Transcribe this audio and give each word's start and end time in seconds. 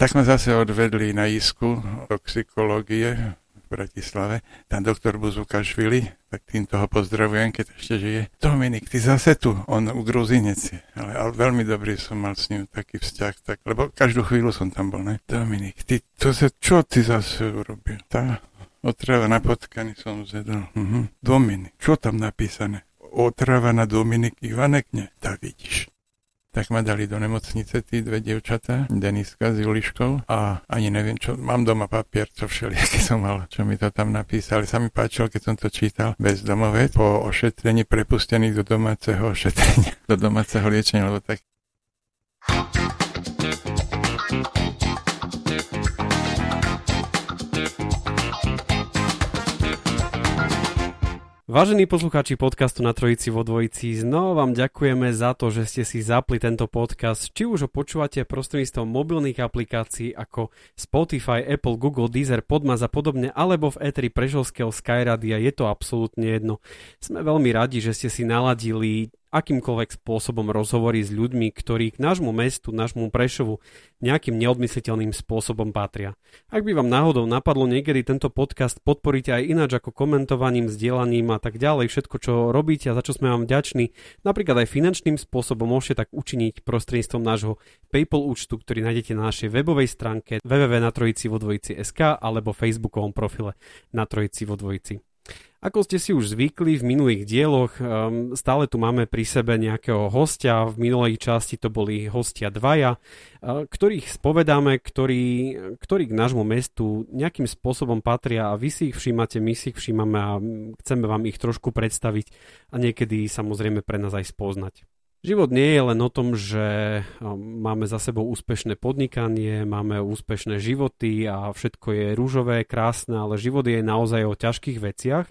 Tak 0.00 0.16
sme 0.16 0.24
zase 0.24 0.56
odvedli 0.56 1.12
na 1.12 1.28
isku 1.28 1.76
toxikológie 2.08 3.36
v 3.52 3.64
Bratislave. 3.68 4.40
Tam 4.64 4.80
doktor 4.80 5.20
Buzukašvili, 5.20 6.08
tak 6.32 6.40
týmto 6.48 6.80
ho 6.80 6.88
pozdravujem, 6.88 7.52
keď 7.52 7.68
ešte 7.76 7.94
žije. 8.00 8.22
Dominik, 8.40 8.88
ty 8.88 8.96
zase 8.96 9.36
tu, 9.36 9.52
on 9.68 9.92
u 9.92 10.00
Gruzinec 10.00 10.72
ale, 10.96 11.12
ale 11.20 11.30
veľmi 11.36 11.68
dobrý 11.68 12.00
som 12.00 12.16
mal 12.16 12.32
s 12.32 12.48
ním 12.48 12.64
taký 12.64 12.96
vzťah, 12.96 13.34
tak, 13.44 13.60
lebo 13.68 13.92
každú 13.92 14.24
chvíľu 14.24 14.56
som 14.56 14.72
tam 14.72 14.88
bol, 14.88 15.04
ne? 15.04 15.20
Dominik, 15.28 15.84
ty, 15.84 16.00
to 16.16 16.32
sa, 16.32 16.48
čo 16.48 16.80
ty 16.80 17.04
zase 17.04 17.52
urobil? 17.52 18.00
Tá 18.08 18.40
otrava 18.80 19.28
na 19.28 19.44
potkany 19.44 19.92
som 20.00 20.24
zjedol. 20.24 20.64
Mhm. 20.72 21.20
Dominik, 21.20 21.76
čo 21.76 22.00
tam 22.00 22.16
napísané? 22.16 22.88
Otrava 23.12 23.76
na 23.76 23.84
Dominik 23.84 24.40
Ivanek? 24.40 24.96
Nie, 24.96 25.12
tak 25.20 25.44
vidíš 25.44 25.92
tak 26.50 26.66
ma 26.74 26.82
dali 26.82 27.06
do 27.06 27.18
nemocnice 27.18 27.86
tí 27.86 28.02
dve 28.02 28.18
dievčatá, 28.18 28.90
Deniska 28.90 29.54
s 29.54 29.62
Juliškou 29.62 30.26
a 30.26 30.66
ani 30.66 30.90
neviem 30.90 31.14
čo, 31.14 31.38
mám 31.38 31.62
doma 31.62 31.86
papier, 31.86 32.26
čo 32.26 32.50
všelijaké 32.50 32.98
som 33.08 33.22
mal, 33.22 33.46
čo 33.46 33.62
mi 33.62 33.78
to 33.78 33.94
tam 33.94 34.10
napísali. 34.10 34.66
Sa 34.66 34.82
mi 34.82 34.90
páčilo, 34.90 35.30
keď 35.30 35.40
som 35.40 35.54
to 35.54 35.70
čítal, 35.70 36.18
bez 36.18 36.42
domove, 36.42 36.90
po 36.90 37.22
ošetrení 37.22 37.86
prepustených 37.86 38.60
do 38.60 38.64
domáceho 38.66 39.30
ošetrenia, 39.30 39.94
do 40.10 40.18
domáceho 40.18 40.66
liečenia, 40.66 41.06
lebo 41.06 41.22
tak 41.22 41.38
Vážení 51.50 51.82
poslucháči 51.90 52.38
podcastu 52.38 52.78
na 52.78 52.94
Trojici 52.94 53.26
vo 53.26 53.42
Dvojici, 53.42 53.98
znova 53.98 54.38
vám 54.38 54.54
ďakujeme 54.54 55.10
za 55.10 55.34
to, 55.34 55.50
že 55.50 55.66
ste 55.66 55.82
si 55.82 55.98
zapli 55.98 56.38
tento 56.38 56.70
podcast, 56.70 57.26
či 57.34 57.42
už 57.42 57.66
ho 57.66 57.68
počúvate 57.68 58.22
prostredníctvom 58.22 58.86
mobilných 58.86 59.42
aplikácií 59.42 60.14
ako 60.14 60.54
Spotify, 60.78 61.42
Apple, 61.42 61.74
Google, 61.74 62.06
Deezer, 62.06 62.46
Podmaz 62.46 62.86
a 62.86 62.88
podobne, 62.88 63.34
alebo 63.34 63.74
v 63.74 63.82
Eteri 63.82 64.14
Prežovského 64.14 64.70
Skyradia, 64.70 65.42
je 65.42 65.50
to 65.50 65.66
absolútne 65.66 66.22
jedno. 66.22 66.62
Sme 67.02 67.26
veľmi 67.26 67.50
radi, 67.50 67.82
že 67.82 67.98
ste 67.98 68.14
si 68.14 68.22
naladili 68.22 69.10
akýmkoľvek 69.30 70.02
spôsobom 70.02 70.50
rozhovory 70.50 71.02
s 71.02 71.14
ľuďmi, 71.14 71.54
ktorí 71.54 71.94
k 71.94 72.02
nášmu 72.02 72.34
mestu, 72.34 72.74
nášmu 72.74 73.14
Prešovu 73.14 73.62
nejakým 74.02 74.34
neodmysliteľným 74.34 75.14
spôsobom 75.14 75.70
patria. 75.70 76.18
Ak 76.50 76.66
by 76.66 76.74
vám 76.74 76.90
náhodou 76.90 77.24
napadlo 77.30 77.70
niekedy 77.70 78.02
tento 78.02 78.28
podcast, 78.28 78.82
podporíte 78.82 79.30
aj 79.34 79.46
ináč 79.46 79.70
ako 79.78 79.94
komentovaním, 79.94 80.66
zdieľaním 80.66 81.30
a 81.34 81.38
tak 81.38 81.58
ďalej, 81.58 81.90
všetko 81.90 82.16
čo 82.18 82.32
robíte 82.50 82.90
a 82.90 82.96
za 82.98 83.02
čo 83.06 83.14
sme 83.14 83.30
vám 83.30 83.46
vďační, 83.46 83.94
napríklad 84.26 84.66
aj 84.66 84.72
finančným 84.72 85.16
spôsobom 85.18 85.70
môžete 85.70 86.06
tak 86.06 86.08
učiniť 86.10 86.62
prostredníctvom 86.66 87.22
nášho 87.22 87.62
PayPal 87.90 88.26
účtu, 88.26 88.58
ktorý 88.58 88.86
nájdete 88.86 89.12
na 89.14 89.30
našej 89.30 89.48
webovej 89.50 89.88
stránke 89.90 90.32
www.natrojici.sk 90.42 92.00
alebo 92.18 92.54
facebookovom 92.56 93.14
profile 93.14 93.54
na 93.94 94.06
Trojici 94.06 94.46
vo 94.46 94.58
Dvojici. 94.58 95.09
Ako 95.60 95.84
ste 95.84 96.00
si 96.00 96.16
už 96.16 96.32
zvykli 96.32 96.80
v 96.80 96.88
minulých 96.88 97.28
dieloch, 97.28 97.76
um, 97.76 98.32
stále 98.32 98.64
tu 98.64 98.80
máme 98.80 99.04
pri 99.04 99.28
sebe 99.28 99.60
nejakého 99.60 100.08
hostia. 100.08 100.64
V 100.64 100.80
minulej 100.80 101.20
časti 101.20 101.60
to 101.60 101.68
boli 101.68 102.08
hostia 102.08 102.48
dvaja, 102.48 102.96
uh, 102.96 103.68
ktorých 103.68 104.08
spovedáme, 104.08 104.80
ktorí, 104.80 105.24
ktorí 105.76 106.08
k 106.08 106.16
nášmu 106.16 106.48
mestu 106.48 107.04
nejakým 107.12 107.44
spôsobom 107.44 108.00
patria 108.00 108.48
a 108.48 108.56
vy 108.56 108.72
si 108.72 108.88
ich 108.88 108.96
všímate, 108.96 109.36
my 109.36 109.52
si 109.52 109.76
ich 109.76 109.76
všímame 109.76 110.16
a 110.16 110.40
chceme 110.80 111.04
vám 111.04 111.28
ich 111.28 111.36
trošku 111.36 111.76
predstaviť 111.76 112.32
a 112.72 112.80
niekedy 112.80 113.28
samozrejme 113.28 113.84
pre 113.84 114.00
nás 114.00 114.16
aj 114.16 114.32
spoznať. 114.32 114.88
Život 115.20 115.52
nie 115.52 115.76
je 115.76 115.82
len 115.84 116.00
o 116.00 116.08
tom, 116.08 116.32
že 116.32 116.64
máme 117.20 117.84
za 117.84 118.00
sebou 118.00 118.24
úspešné 118.32 118.80
podnikanie, 118.80 119.68
máme 119.68 120.00
úspešné 120.00 120.56
životy 120.56 121.28
a 121.28 121.52
všetko 121.52 121.88
je 121.92 122.06
rúžové, 122.16 122.64
krásne, 122.64 123.20
ale 123.20 123.36
život 123.36 123.68
je 123.68 123.84
naozaj 123.84 124.24
o 124.24 124.32
ťažkých 124.32 124.80
veciach 124.80 125.28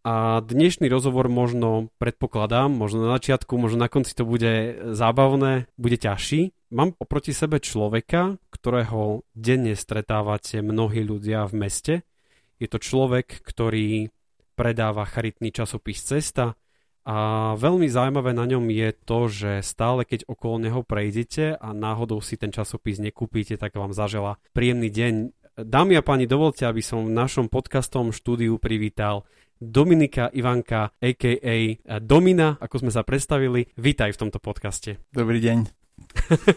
a 0.00 0.40
dnešný 0.40 0.88
rozhovor 0.88 1.28
možno 1.28 1.92
predpokladám, 2.00 2.72
možno 2.72 3.04
na 3.04 3.20
začiatku, 3.20 3.60
možno 3.60 3.84
na 3.84 3.92
konci 3.92 4.16
to 4.16 4.24
bude 4.24 4.80
zábavné, 4.96 5.68
bude 5.76 6.00
ťažší. 6.00 6.56
Mám 6.72 6.96
oproti 6.96 7.36
sebe 7.36 7.60
človeka, 7.60 8.40
ktorého 8.48 9.28
denne 9.36 9.76
stretávate 9.76 10.64
mnohí 10.64 11.04
ľudia 11.04 11.44
v 11.44 11.68
meste. 11.68 11.94
Je 12.56 12.64
to 12.64 12.80
človek, 12.80 13.44
ktorý 13.44 14.08
predáva 14.56 15.04
charitný 15.04 15.52
časopis 15.52 16.00
Cesta 16.00 16.56
a 17.06 17.54
veľmi 17.54 17.86
zaujímavé 17.86 18.34
na 18.34 18.50
ňom 18.50 18.66
je 18.66 18.90
to, 19.06 19.18
že 19.30 19.50
stále 19.62 20.02
keď 20.02 20.26
okolo 20.26 20.58
neho 20.58 20.82
prejdete 20.82 21.54
a 21.54 21.70
náhodou 21.70 22.18
si 22.18 22.34
ten 22.34 22.50
časopis 22.50 22.98
nekúpite, 22.98 23.54
tak 23.54 23.78
vám 23.78 23.94
zažela 23.94 24.42
príjemný 24.50 24.90
deň. 24.90 25.14
Dámy 25.56 25.94
a 25.96 26.02
páni, 26.02 26.26
dovolte, 26.26 26.66
aby 26.66 26.82
som 26.82 27.06
v 27.06 27.14
našom 27.14 27.46
podcastovom 27.46 28.10
štúdiu 28.10 28.58
privítal 28.58 29.22
Dominika 29.62 30.34
Ivanka, 30.34 30.92
a.k.a. 30.98 31.56
Domina, 32.02 32.58
ako 32.58 32.84
sme 32.84 32.90
sa 32.90 33.06
predstavili. 33.06 33.70
Vítaj 33.78 34.12
v 34.12 34.20
tomto 34.26 34.42
podcaste. 34.42 34.98
Dobrý 35.14 35.38
deň. 35.38 35.86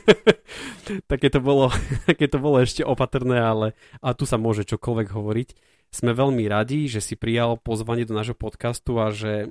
také, 1.12 1.30
to 1.32 1.40
bolo, 1.40 1.72
také 2.10 2.26
to 2.26 2.42
bolo 2.42 2.60
ešte 2.60 2.84
opatrné, 2.84 3.40
ale 3.40 3.78
a 4.04 4.12
tu 4.18 4.26
sa 4.26 4.36
môže 4.36 4.68
čokoľvek 4.68 5.08
hovoriť. 5.14 5.50
Sme 5.90 6.14
veľmi 6.14 6.46
radi, 6.46 6.86
že 6.86 7.02
si 7.02 7.18
prijal 7.18 7.58
pozvanie 7.58 8.06
do 8.06 8.14
nášho 8.14 8.38
podcastu 8.38 9.02
a 9.02 9.10
že, 9.10 9.50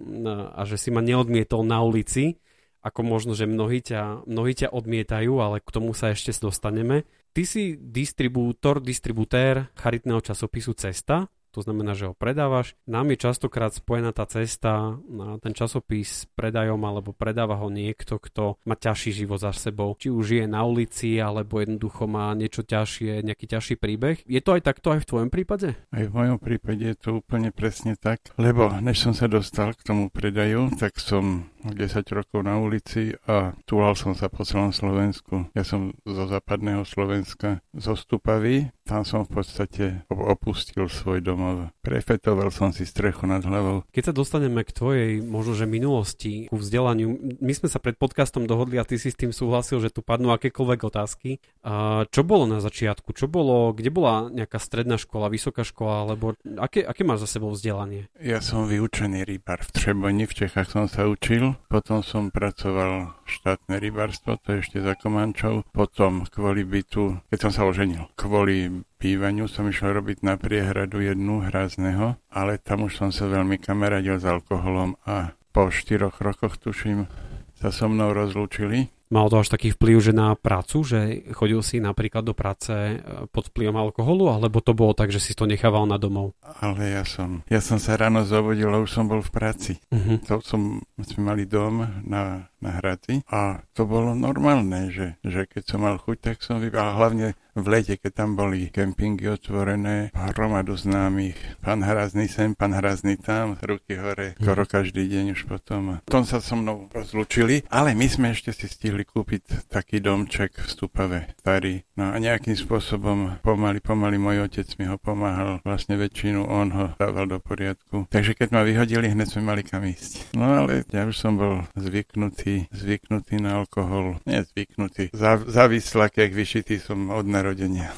a 0.54 0.62
že 0.62 0.78
si 0.78 0.94
ma 0.94 1.02
neodmietol 1.02 1.66
na 1.66 1.82
ulici, 1.82 2.38
ako 2.78 3.02
možno, 3.02 3.34
že 3.34 3.50
mnohí 3.50 3.82
ťa, 3.82 4.22
mnohí 4.24 4.54
ťa 4.54 4.70
odmietajú, 4.70 5.34
ale 5.42 5.58
k 5.58 5.70
tomu 5.74 5.92
sa 5.98 6.14
ešte 6.14 6.30
dostaneme. 6.38 7.02
Ty 7.34 7.42
si 7.42 7.74
distribútor, 7.74 8.78
distributér 8.78 9.70
charitného 9.74 10.22
časopisu 10.22 10.78
Cesta, 10.78 11.26
to 11.58 11.66
znamená, 11.66 11.98
že 11.98 12.06
ho 12.06 12.14
predávaš. 12.14 12.78
Nám 12.86 13.10
je 13.10 13.18
častokrát 13.18 13.74
spojená 13.74 14.14
tá 14.14 14.22
cesta 14.30 14.94
na 15.10 15.42
ten 15.42 15.50
časopis 15.50 16.22
s 16.22 16.30
predajom 16.38 16.78
alebo 16.86 17.10
predáva 17.10 17.58
ho 17.58 17.66
niekto, 17.66 18.22
kto 18.22 18.62
má 18.62 18.78
ťažší 18.78 19.26
život 19.26 19.42
za 19.42 19.50
sebou. 19.50 19.98
Či 19.98 20.14
už 20.14 20.26
je 20.38 20.44
na 20.46 20.62
ulici 20.62 21.18
alebo 21.18 21.58
jednoducho 21.58 22.06
má 22.06 22.30
niečo 22.38 22.62
ťažšie, 22.62 23.26
nejaký 23.26 23.46
ťažší 23.50 23.74
príbeh. 23.74 24.22
Je 24.22 24.38
to 24.38 24.54
aj 24.54 24.62
takto 24.62 24.94
aj 24.94 25.02
v 25.02 25.08
tvojom 25.10 25.30
prípade? 25.34 25.74
Aj 25.90 26.04
v 26.06 26.14
mojom 26.14 26.38
prípade 26.38 26.86
je 26.86 26.94
to 26.94 27.18
úplne 27.18 27.50
presne 27.50 27.98
tak, 27.98 28.22
lebo 28.38 28.70
než 28.78 29.02
som 29.02 29.10
sa 29.10 29.26
dostal 29.26 29.74
k 29.74 29.82
tomu 29.82 30.14
predaju, 30.14 30.70
tak 30.78 31.02
som 31.02 31.50
10 31.64 31.74
rokov 32.14 32.40
na 32.46 32.58
ulici 32.60 33.14
a 33.26 33.56
túlal 33.66 33.98
som 33.98 34.14
sa 34.14 34.30
po 34.30 34.46
celom 34.46 34.70
Slovensku. 34.70 35.50
Ja 35.56 35.66
som 35.66 35.96
zo 36.06 36.24
západného 36.30 36.86
Slovenska, 36.86 37.64
zo 37.74 37.98
Stupavy, 37.98 38.70
tam 38.88 39.04
som 39.04 39.26
v 39.26 39.42
podstate 39.42 39.84
opustil 40.08 40.88
svoj 40.88 41.20
domov. 41.20 41.68
Prefetoval 41.84 42.48
som 42.48 42.72
si 42.72 42.88
strechu 42.88 43.28
nad 43.28 43.44
hlavou. 43.44 43.84
Keď 43.92 44.12
sa 44.12 44.14
dostaneme 44.16 44.64
k 44.64 44.72
tvojej 44.72 45.10
možno, 45.20 45.52
že 45.52 45.68
minulosti, 45.68 46.48
ku 46.48 46.56
vzdelaniu, 46.56 47.36
my 47.42 47.52
sme 47.52 47.68
sa 47.68 47.82
pred 47.82 48.00
podcastom 48.00 48.48
dohodli 48.48 48.80
a 48.80 48.88
ty 48.88 48.96
si 48.96 49.12
s 49.12 49.18
tým 49.18 49.34
súhlasil, 49.34 49.82
že 49.84 49.92
tu 49.92 50.00
padnú 50.00 50.32
akékoľvek 50.32 50.80
otázky. 50.88 51.42
A 51.66 52.06
čo 52.08 52.24
bolo 52.24 52.48
na 52.48 52.64
začiatku? 52.64 53.12
Čo 53.12 53.28
bolo, 53.28 53.76
kde 53.76 53.92
bola 53.92 54.32
nejaká 54.32 54.56
stredná 54.56 54.96
škola, 54.96 55.28
vysoká 55.28 55.66
škola, 55.66 56.08
alebo 56.08 56.32
aké, 56.56 56.80
aké 56.86 57.04
máš 57.04 57.28
za 57.28 57.38
sebou 57.38 57.52
vzdelanie? 57.52 58.08
Ja 58.22 58.40
som 58.40 58.64
vyučený 58.64 59.28
rybár 59.28 59.60
v 59.68 59.74
Třeboni, 59.74 60.24
v 60.24 60.36
Čechách 60.44 60.68
som 60.72 60.88
sa 60.88 61.04
učil. 61.04 61.57
Potom 61.66 62.00
som 62.06 62.30
pracoval 62.30 63.18
štátne 63.26 63.76
rybárstvo, 63.82 64.38
to 64.38 64.62
ešte 64.62 64.78
za 64.80 64.94
Komančov. 64.94 65.66
Potom 65.74 66.24
kvôli 66.30 66.62
bytu, 66.64 67.18
keď 67.28 67.38
som 67.42 67.52
sa 67.52 67.66
oženil, 67.66 68.08
kvôli 68.14 68.84
bývaniu 68.96 69.50
som 69.50 69.68
išiel 69.68 69.98
robiť 69.98 70.22
na 70.22 70.38
priehradu 70.38 71.02
jednu 71.02 71.44
hrázneho, 71.44 72.16
ale 72.30 72.56
tam 72.56 72.88
už 72.88 72.96
som 72.96 73.10
sa 73.12 73.28
veľmi 73.28 73.60
kamaradil 73.60 74.16
s 74.16 74.24
alkoholom 74.24 74.96
a 75.04 75.36
po 75.52 75.68
štyroch 75.68 76.20
rokoch, 76.24 76.60
tuším, 76.60 77.10
sa 77.58 77.74
so 77.74 77.90
mnou 77.90 78.14
rozlúčili 78.14 78.94
Mal 79.08 79.26
to 79.32 79.40
až 79.40 79.48
taký 79.48 79.72
vplyv, 79.72 79.96
že 80.04 80.12
na 80.12 80.36
prácu, 80.36 80.84
že 80.84 81.24
chodil 81.32 81.64
si 81.64 81.80
napríklad 81.80 82.20
do 82.20 82.36
práce 82.36 82.72
e, 82.72 82.96
pod 83.32 83.48
vplyvom 83.48 83.76
alkoholu, 83.80 84.28
alebo 84.28 84.60
to 84.60 84.76
bolo 84.76 84.92
tak, 84.92 85.08
že 85.08 85.16
si 85.16 85.32
to 85.32 85.48
nechával 85.48 85.88
na 85.88 85.96
domov? 85.96 86.36
Ale 86.44 86.92
ja 86.92 87.04
som, 87.08 87.40
ja 87.48 87.64
som 87.64 87.80
sa 87.80 87.96
ráno 87.96 88.28
zobudil 88.28 88.68
a 88.68 88.84
už 88.84 88.92
som 88.92 89.08
bol 89.08 89.24
v 89.24 89.32
práci. 89.32 89.72
Uh-huh. 89.88 90.20
To 90.28 90.44
som, 90.44 90.84
sme 91.00 91.22
mali 91.24 91.48
dom 91.48 91.88
na, 92.04 92.52
na 92.60 92.70
Hradci 92.76 93.24
a 93.32 93.64
to 93.72 93.88
bolo 93.88 94.12
normálne, 94.12 94.92
že, 94.92 95.16
že 95.24 95.48
keď 95.48 95.62
som 95.64 95.80
mal 95.88 95.96
chuť, 95.96 96.16
tak 96.20 96.36
som 96.44 96.60
vybal. 96.60 97.00
hlavne 97.00 97.32
v 97.62 97.68
lete, 97.68 97.94
keď 97.98 98.12
tam 98.24 98.30
boli 98.38 98.70
kempingy 98.70 99.28
otvorené, 99.30 100.10
hromadu 100.14 100.74
známych, 100.76 101.36
pán 101.62 101.82
Hrazný 101.82 102.26
sem, 102.28 102.54
pán 102.54 102.74
Hrazný 102.74 103.18
tam, 103.18 103.58
ruky 103.62 103.98
hore, 103.98 104.34
skoro 104.38 104.66
každý 104.66 105.06
deň 105.08 105.38
už 105.38 105.46
potom. 105.46 106.02
Tom 106.06 106.24
sa 106.26 106.42
so 106.42 106.58
mnou 106.58 106.90
rozlučili, 106.90 107.64
ale 107.70 107.94
my 107.94 108.06
sme 108.10 108.26
ešte 108.34 108.50
si 108.54 108.66
stihli 108.68 109.02
kúpiť 109.04 109.70
taký 109.70 109.98
domček 110.02 110.54
v 110.58 110.68
Stupave, 110.68 111.20
starý. 111.40 111.82
No 111.98 112.14
a 112.14 112.16
nejakým 112.18 112.54
spôsobom 112.54 113.42
pomaly, 113.42 113.82
pomaly 113.82 114.18
môj 114.20 114.46
otec 114.46 114.68
mi 114.78 114.86
ho 114.86 114.98
pomáhal, 115.00 115.58
vlastne 115.66 115.98
väčšinu 115.98 116.46
on 116.46 116.68
ho 116.70 116.86
dával 116.98 117.26
do 117.26 117.38
poriadku. 117.42 118.06
Takže 118.10 118.38
keď 118.38 118.48
ma 118.54 118.62
vyhodili, 118.62 119.10
hneď 119.10 119.28
sme 119.34 119.42
mali 119.54 119.62
kam 119.66 119.82
ísť. 119.82 120.34
No 120.38 120.64
ale 120.64 120.86
ja 120.94 121.08
už 121.08 121.16
som 121.18 121.34
bol 121.34 121.66
zvyknutý, 121.74 122.70
zvyknutý 122.70 123.42
na 123.42 123.58
alkohol. 123.62 124.22
Nie 124.28 124.46
zvyknutý, 124.46 125.10
závislak, 125.48 126.18
jak 126.18 126.30
vyšitý 126.30 126.78
som 126.78 127.10
od 127.10 127.26
narodenia 127.26 127.47
narodenia. 127.48 127.88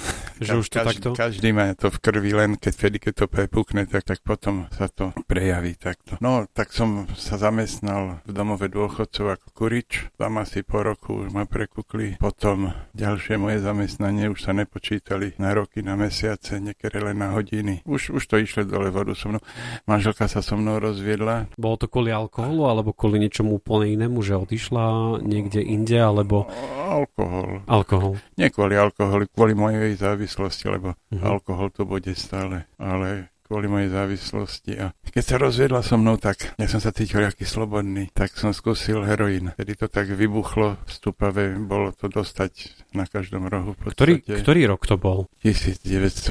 Že 0.41 0.65
už 0.65 0.67
to 0.73 0.79
každý, 0.81 0.89
takto? 0.89 1.09
Každý 1.13 1.49
má 1.53 1.75
to 1.77 1.93
v 1.93 1.99
krvi, 2.01 2.33
len 2.33 2.57
keď 2.57 2.73
vtedy, 2.73 2.97
keď 2.97 3.13
to 3.13 3.27
prepukne, 3.29 3.85
tak, 3.85 4.09
tak 4.09 4.25
potom 4.25 4.71
sa 4.73 4.89
to 4.89 5.13
prejaví 5.29 5.77
takto. 5.77 6.17
No, 6.25 6.49
tak 6.49 6.73
som 6.73 7.11
sa 7.13 7.37
zamestnal 7.37 8.25
v 8.25 8.31
domove 8.33 8.73
dôchodcov 8.73 9.37
ako 9.37 9.47
kurič. 9.53 10.09
Tam 10.17 10.41
asi 10.41 10.65
po 10.65 10.81
roku 10.81 11.27
už 11.27 11.37
ma 11.37 11.45
prekukli. 11.45 12.17
Potom 12.17 12.73
ďalšie 12.97 13.37
moje 13.37 13.61
zamestnanie 13.61 14.33
už 14.33 14.41
sa 14.41 14.57
nepočítali 14.57 15.37
na 15.37 15.53
roky, 15.53 15.85
na 15.85 15.93
mesiace, 15.99 16.57
niekedy 16.57 17.05
len 17.05 17.21
na 17.21 17.37
hodiny. 17.37 17.85
Už, 17.85 18.17
už 18.17 18.23
to 18.25 18.41
išlo 18.41 18.65
dole 18.65 18.89
vodu 18.89 19.13
so 19.13 19.29
mnou. 19.29 19.45
Manželka 19.85 20.25
sa 20.25 20.41
so 20.41 20.57
mnou 20.57 20.81
rozviedla. 20.81 21.53
Bolo 21.61 21.77
to 21.77 21.85
kvôli 21.85 22.17
alkoholu 22.17 22.65
alebo 22.65 22.97
kvôli 22.97 23.21
niečomu 23.21 23.61
úplne 23.61 23.93
inému, 23.93 24.25
že 24.25 24.41
odišla 24.41 25.21
niekde 25.21 25.61
inde, 25.61 26.01
alebo... 26.01 26.49
Alkohol. 26.81 27.61
Alkohol. 27.69 28.17
Nie 28.41 28.49
kvôli 28.49 28.75
alkoholu, 28.75 29.29
kvôli 29.41 29.57
mojej 29.57 29.97
závislosti, 29.97 30.69
lebo 30.69 30.93
uh-huh. 30.93 31.25
alkohol 31.25 31.73
to 31.73 31.89
bude 31.89 32.13
stále. 32.13 32.69
Ale 32.77 33.33
kvôli 33.51 33.67
mojej 33.67 33.91
závislosti. 33.91 34.73
A 34.79 34.95
keď 35.11 35.25
sa 35.27 35.37
rozviedla 35.43 35.83
so 35.83 35.99
mnou, 35.99 36.15
tak 36.23 36.55
ja 36.55 36.71
som 36.71 36.79
sa 36.79 36.95
cítil 36.95 37.27
aký 37.27 37.43
slobodný, 37.43 38.07
tak 38.15 38.31
som 38.39 38.55
skúsil 38.55 39.03
heroín. 39.03 39.51
Tedy 39.59 39.75
to 39.75 39.91
tak 39.91 40.07
vybuchlo 40.07 40.79
v 40.79 40.91
Stupave, 40.95 41.59
bolo 41.59 41.91
to 41.91 42.07
dostať 42.07 42.87
na 42.95 43.11
každom 43.11 43.51
rohu. 43.51 43.75
Ktorý, 43.75 44.23
ktorý 44.23 44.71
rok 44.71 44.87
to 44.87 44.95
bol? 44.95 45.27
1994. 45.43 46.31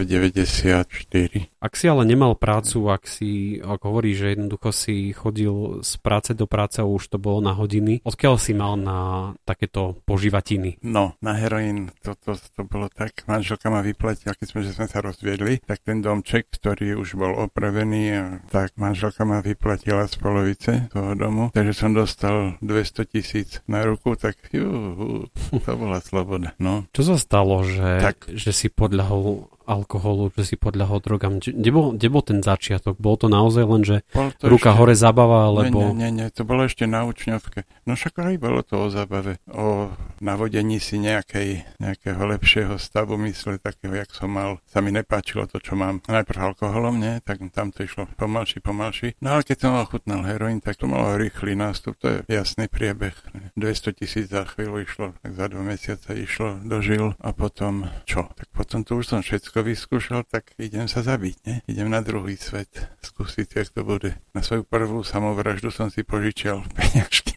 Ak 1.60 1.75
si 1.75 1.92
ale 1.92 2.07
nemal 2.07 2.39
prácu, 2.39 2.88
ak 2.88 3.04
si, 3.04 3.60
ako 3.60 3.83
hovorí, 3.92 4.15
že 4.15 4.39
jednoducho 4.39 4.72
si 4.72 5.12
chodil 5.12 5.83
z 5.83 5.92
práce 6.00 6.31
do 6.31 6.48
práce 6.48 6.80
už 6.80 7.12
to 7.12 7.18
bolo 7.19 7.44
na 7.44 7.51
hodiny, 7.51 8.00
odkiaľ 8.07 8.39
si 8.39 8.56
mal 8.56 8.80
na 8.80 9.31
takéto 9.44 10.00
poživatiny? 10.07 10.80
No, 10.88 11.19
na 11.19 11.36
heroín 11.36 11.92
to, 12.00 12.15
to, 12.15 12.39
to 12.39 12.63
bolo 12.63 12.88
tak, 12.88 13.27
manželka 13.27 13.68
ma 13.68 13.83
vyplatila, 13.83 14.39
keď 14.39 14.48
sme, 14.48 14.62
že 14.63 14.72
sme 14.72 14.88
sa 14.88 15.04
rozviedli, 15.04 15.60
tak 15.68 15.83
ten 15.83 16.00
domček, 16.00 16.48
ktorý 16.48 16.95
už 16.95 17.08
už 17.09 17.17
bol 17.17 17.33
opravený 17.33 18.03
a 18.13 18.23
tak 18.53 18.77
manželka 18.77 19.25
ma 19.25 19.41
vyplatila 19.41 20.06
z 20.06 20.15
polovice 20.21 20.71
toho 20.94 21.17
domu, 21.17 21.50
takže 21.50 21.73
som 21.73 21.89
dostal 21.89 22.61
200 22.61 23.09
tisíc 23.09 23.50
na 23.65 23.81
ruku, 23.81 24.13
tak 24.13 24.38
jú, 24.53 25.25
to 25.65 25.71
bola 25.73 25.97
sloboda. 26.06 26.53
No. 26.61 26.85
Čo 26.94 27.09
sa 27.09 27.15
stalo, 27.17 27.65
že, 27.65 27.97
tak. 27.97 28.29
že 28.29 28.53
si 28.53 28.69
podľahol 28.69 29.50
alkoholu, 29.69 30.33
že 30.33 30.44
si 30.50 30.56
podľahol 30.57 30.98
drogám. 31.06 31.38
Kde 31.38 31.69
bol, 31.69 31.94
kde 31.94 32.07
bol 32.10 32.24
ten 32.25 32.39
začiatok? 32.42 32.98
Bolo 32.98 33.18
to 33.21 33.27
naozaj 33.30 33.63
len, 33.69 33.83
že 33.86 34.01
ruka 34.42 34.74
ešte... 34.74 34.77
hore 34.81 34.95
zabava, 34.98 35.45
alebo... 35.45 35.94
Nie, 35.94 36.10
nie, 36.10 36.25
nie, 36.25 36.27
to 36.33 36.42
bolo 36.42 36.66
ešte 36.66 36.89
na 36.89 37.06
učňovke. 37.06 37.69
No 37.86 37.94
však 37.94 38.18
aj 38.18 38.36
bolo 38.42 38.66
to 38.66 38.81
o 38.81 38.88
zabave, 38.89 39.38
o 39.54 39.94
navodení 40.18 40.81
si 40.81 40.98
nejakej, 40.98 41.77
nejakého 41.77 42.21
lepšieho 42.25 42.81
stavu 42.81 43.13
mysle, 43.30 43.62
takého, 43.62 43.94
jak 43.94 44.10
som 44.10 44.33
mal. 44.33 44.57
Sa 44.66 44.81
mi 44.81 44.89
nepáčilo 44.89 45.45
to, 45.45 45.62
čo 45.62 45.77
mám. 45.77 46.01
Najprv 46.10 46.56
alkoholom, 46.56 46.98
nie, 46.98 47.22
tak 47.22 47.45
tam 47.54 47.69
to 47.69 47.86
išlo 47.86 48.10
pomalší, 48.18 48.65
pomalší. 48.65 49.13
No 49.22 49.38
ale 49.38 49.45
keď 49.45 49.69
som 49.69 49.77
ochutnal 49.77 50.25
heroín, 50.25 50.60
tak 50.65 50.81
to 50.81 50.89
malo 50.89 51.13
rýchly 51.19 51.54
nástup, 51.54 51.94
to 52.01 52.07
je 52.10 52.18
jasný 52.25 52.65
priebeh. 52.65 53.13
200 53.54 53.94
tisíc 53.94 54.25
za 54.31 54.48
chvíľu 54.50 54.81
išlo, 54.81 55.13
tak 55.22 55.36
za 55.38 55.45
dva 55.51 55.62
mesiace 55.62 56.15
išlo, 56.15 56.57
dožil 56.63 57.13
a 57.19 57.30
potom 57.36 57.92
čo? 58.07 58.31
Tak 58.33 58.48
potom 58.56 58.81
tu 58.88 58.98
už 58.98 59.06
som 59.06 59.19
všetko 59.19 59.58
to 59.59 59.67
vyskúšal, 59.67 60.23
tak 60.23 60.56
idem 60.56 60.88
sa 60.88 61.03
zabiť, 61.03 61.35
ne? 61.44 61.56
Idem 61.67 61.91
na 61.91 62.00
druhý 62.00 62.39
svet, 62.39 62.71
skúsiť, 63.03 63.59
jak 63.59 63.67
to 63.75 63.83
bude. 63.83 64.15
Na 64.31 64.39
svoju 64.39 64.63
prvú 64.63 65.03
samovraždu 65.03 65.67
som 65.67 65.91
si 65.91 66.07
požičial 66.07 66.63
peňažky. 66.79 67.35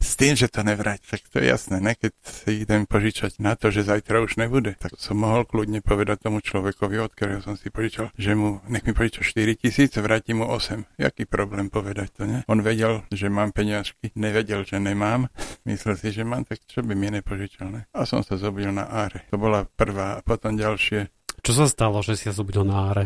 S 0.00 0.18
tým, 0.18 0.34
že 0.34 0.50
to 0.50 0.64
nevrať, 0.64 1.04
tak 1.06 1.20
to 1.28 1.38
je 1.38 1.52
jasné, 1.52 1.78
ne? 1.78 1.92
Keď 1.92 2.12
si 2.24 2.64
idem 2.64 2.88
požičať 2.88 3.38
na 3.38 3.54
to, 3.54 3.68
že 3.68 3.86
zajtra 3.86 4.24
už 4.24 4.40
nebude, 4.40 4.74
tak 4.80 4.96
som 4.96 5.20
mohol 5.20 5.44
kľudne 5.46 5.84
povedať 5.84 6.24
tomu 6.24 6.40
človekovi, 6.42 6.98
od 6.98 7.12
ktorého 7.12 7.44
som 7.44 7.54
si 7.54 7.68
požičal, 7.70 8.10
že 8.16 8.32
mu, 8.34 8.64
nech 8.66 8.82
mi 8.82 8.96
požiča 8.96 9.22
4 9.22 9.60
tisíc, 9.60 9.92
vráti 10.00 10.34
mu 10.34 10.48
8. 10.48 10.98
Jaký 10.98 11.28
problém 11.28 11.70
povedať 11.70 12.08
to, 12.16 12.22
ne? 12.24 12.42
On 12.50 12.58
vedel, 12.58 13.06
že 13.12 13.28
mám 13.28 13.52
peňažky, 13.54 14.10
nevedel, 14.18 14.64
že 14.64 14.80
nemám, 14.82 15.30
myslel 15.68 15.94
si, 16.00 16.10
že 16.10 16.24
mám, 16.24 16.48
tak 16.48 16.64
čo 16.64 16.82
by 16.82 16.96
mi 16.96 17.12
nepožičal, 17.12 17.68
ne? 17.70 17.84
A 17.94 18.08
som 18.08 18.24
sa 18.24 18.34
zobudil 18.40 18.74
na 18.74 18.88
áre. 18.88 19.28
To 19.30 19.38
bola 19.38 19.68
prvá, 19.68 20.18
a 20.18 20.24
potom 20.24 20.58
ďalšie 20.58 21.17
čo 21.42 21.52
sa 21.54 21.66
stalo, 21.70 22.02
že 22.02 22.18
si 22.18 22.26
sa 22.28 22.34
zobudil 22.36 22.66
na 22.66 22.92
áre? 22.92 23.04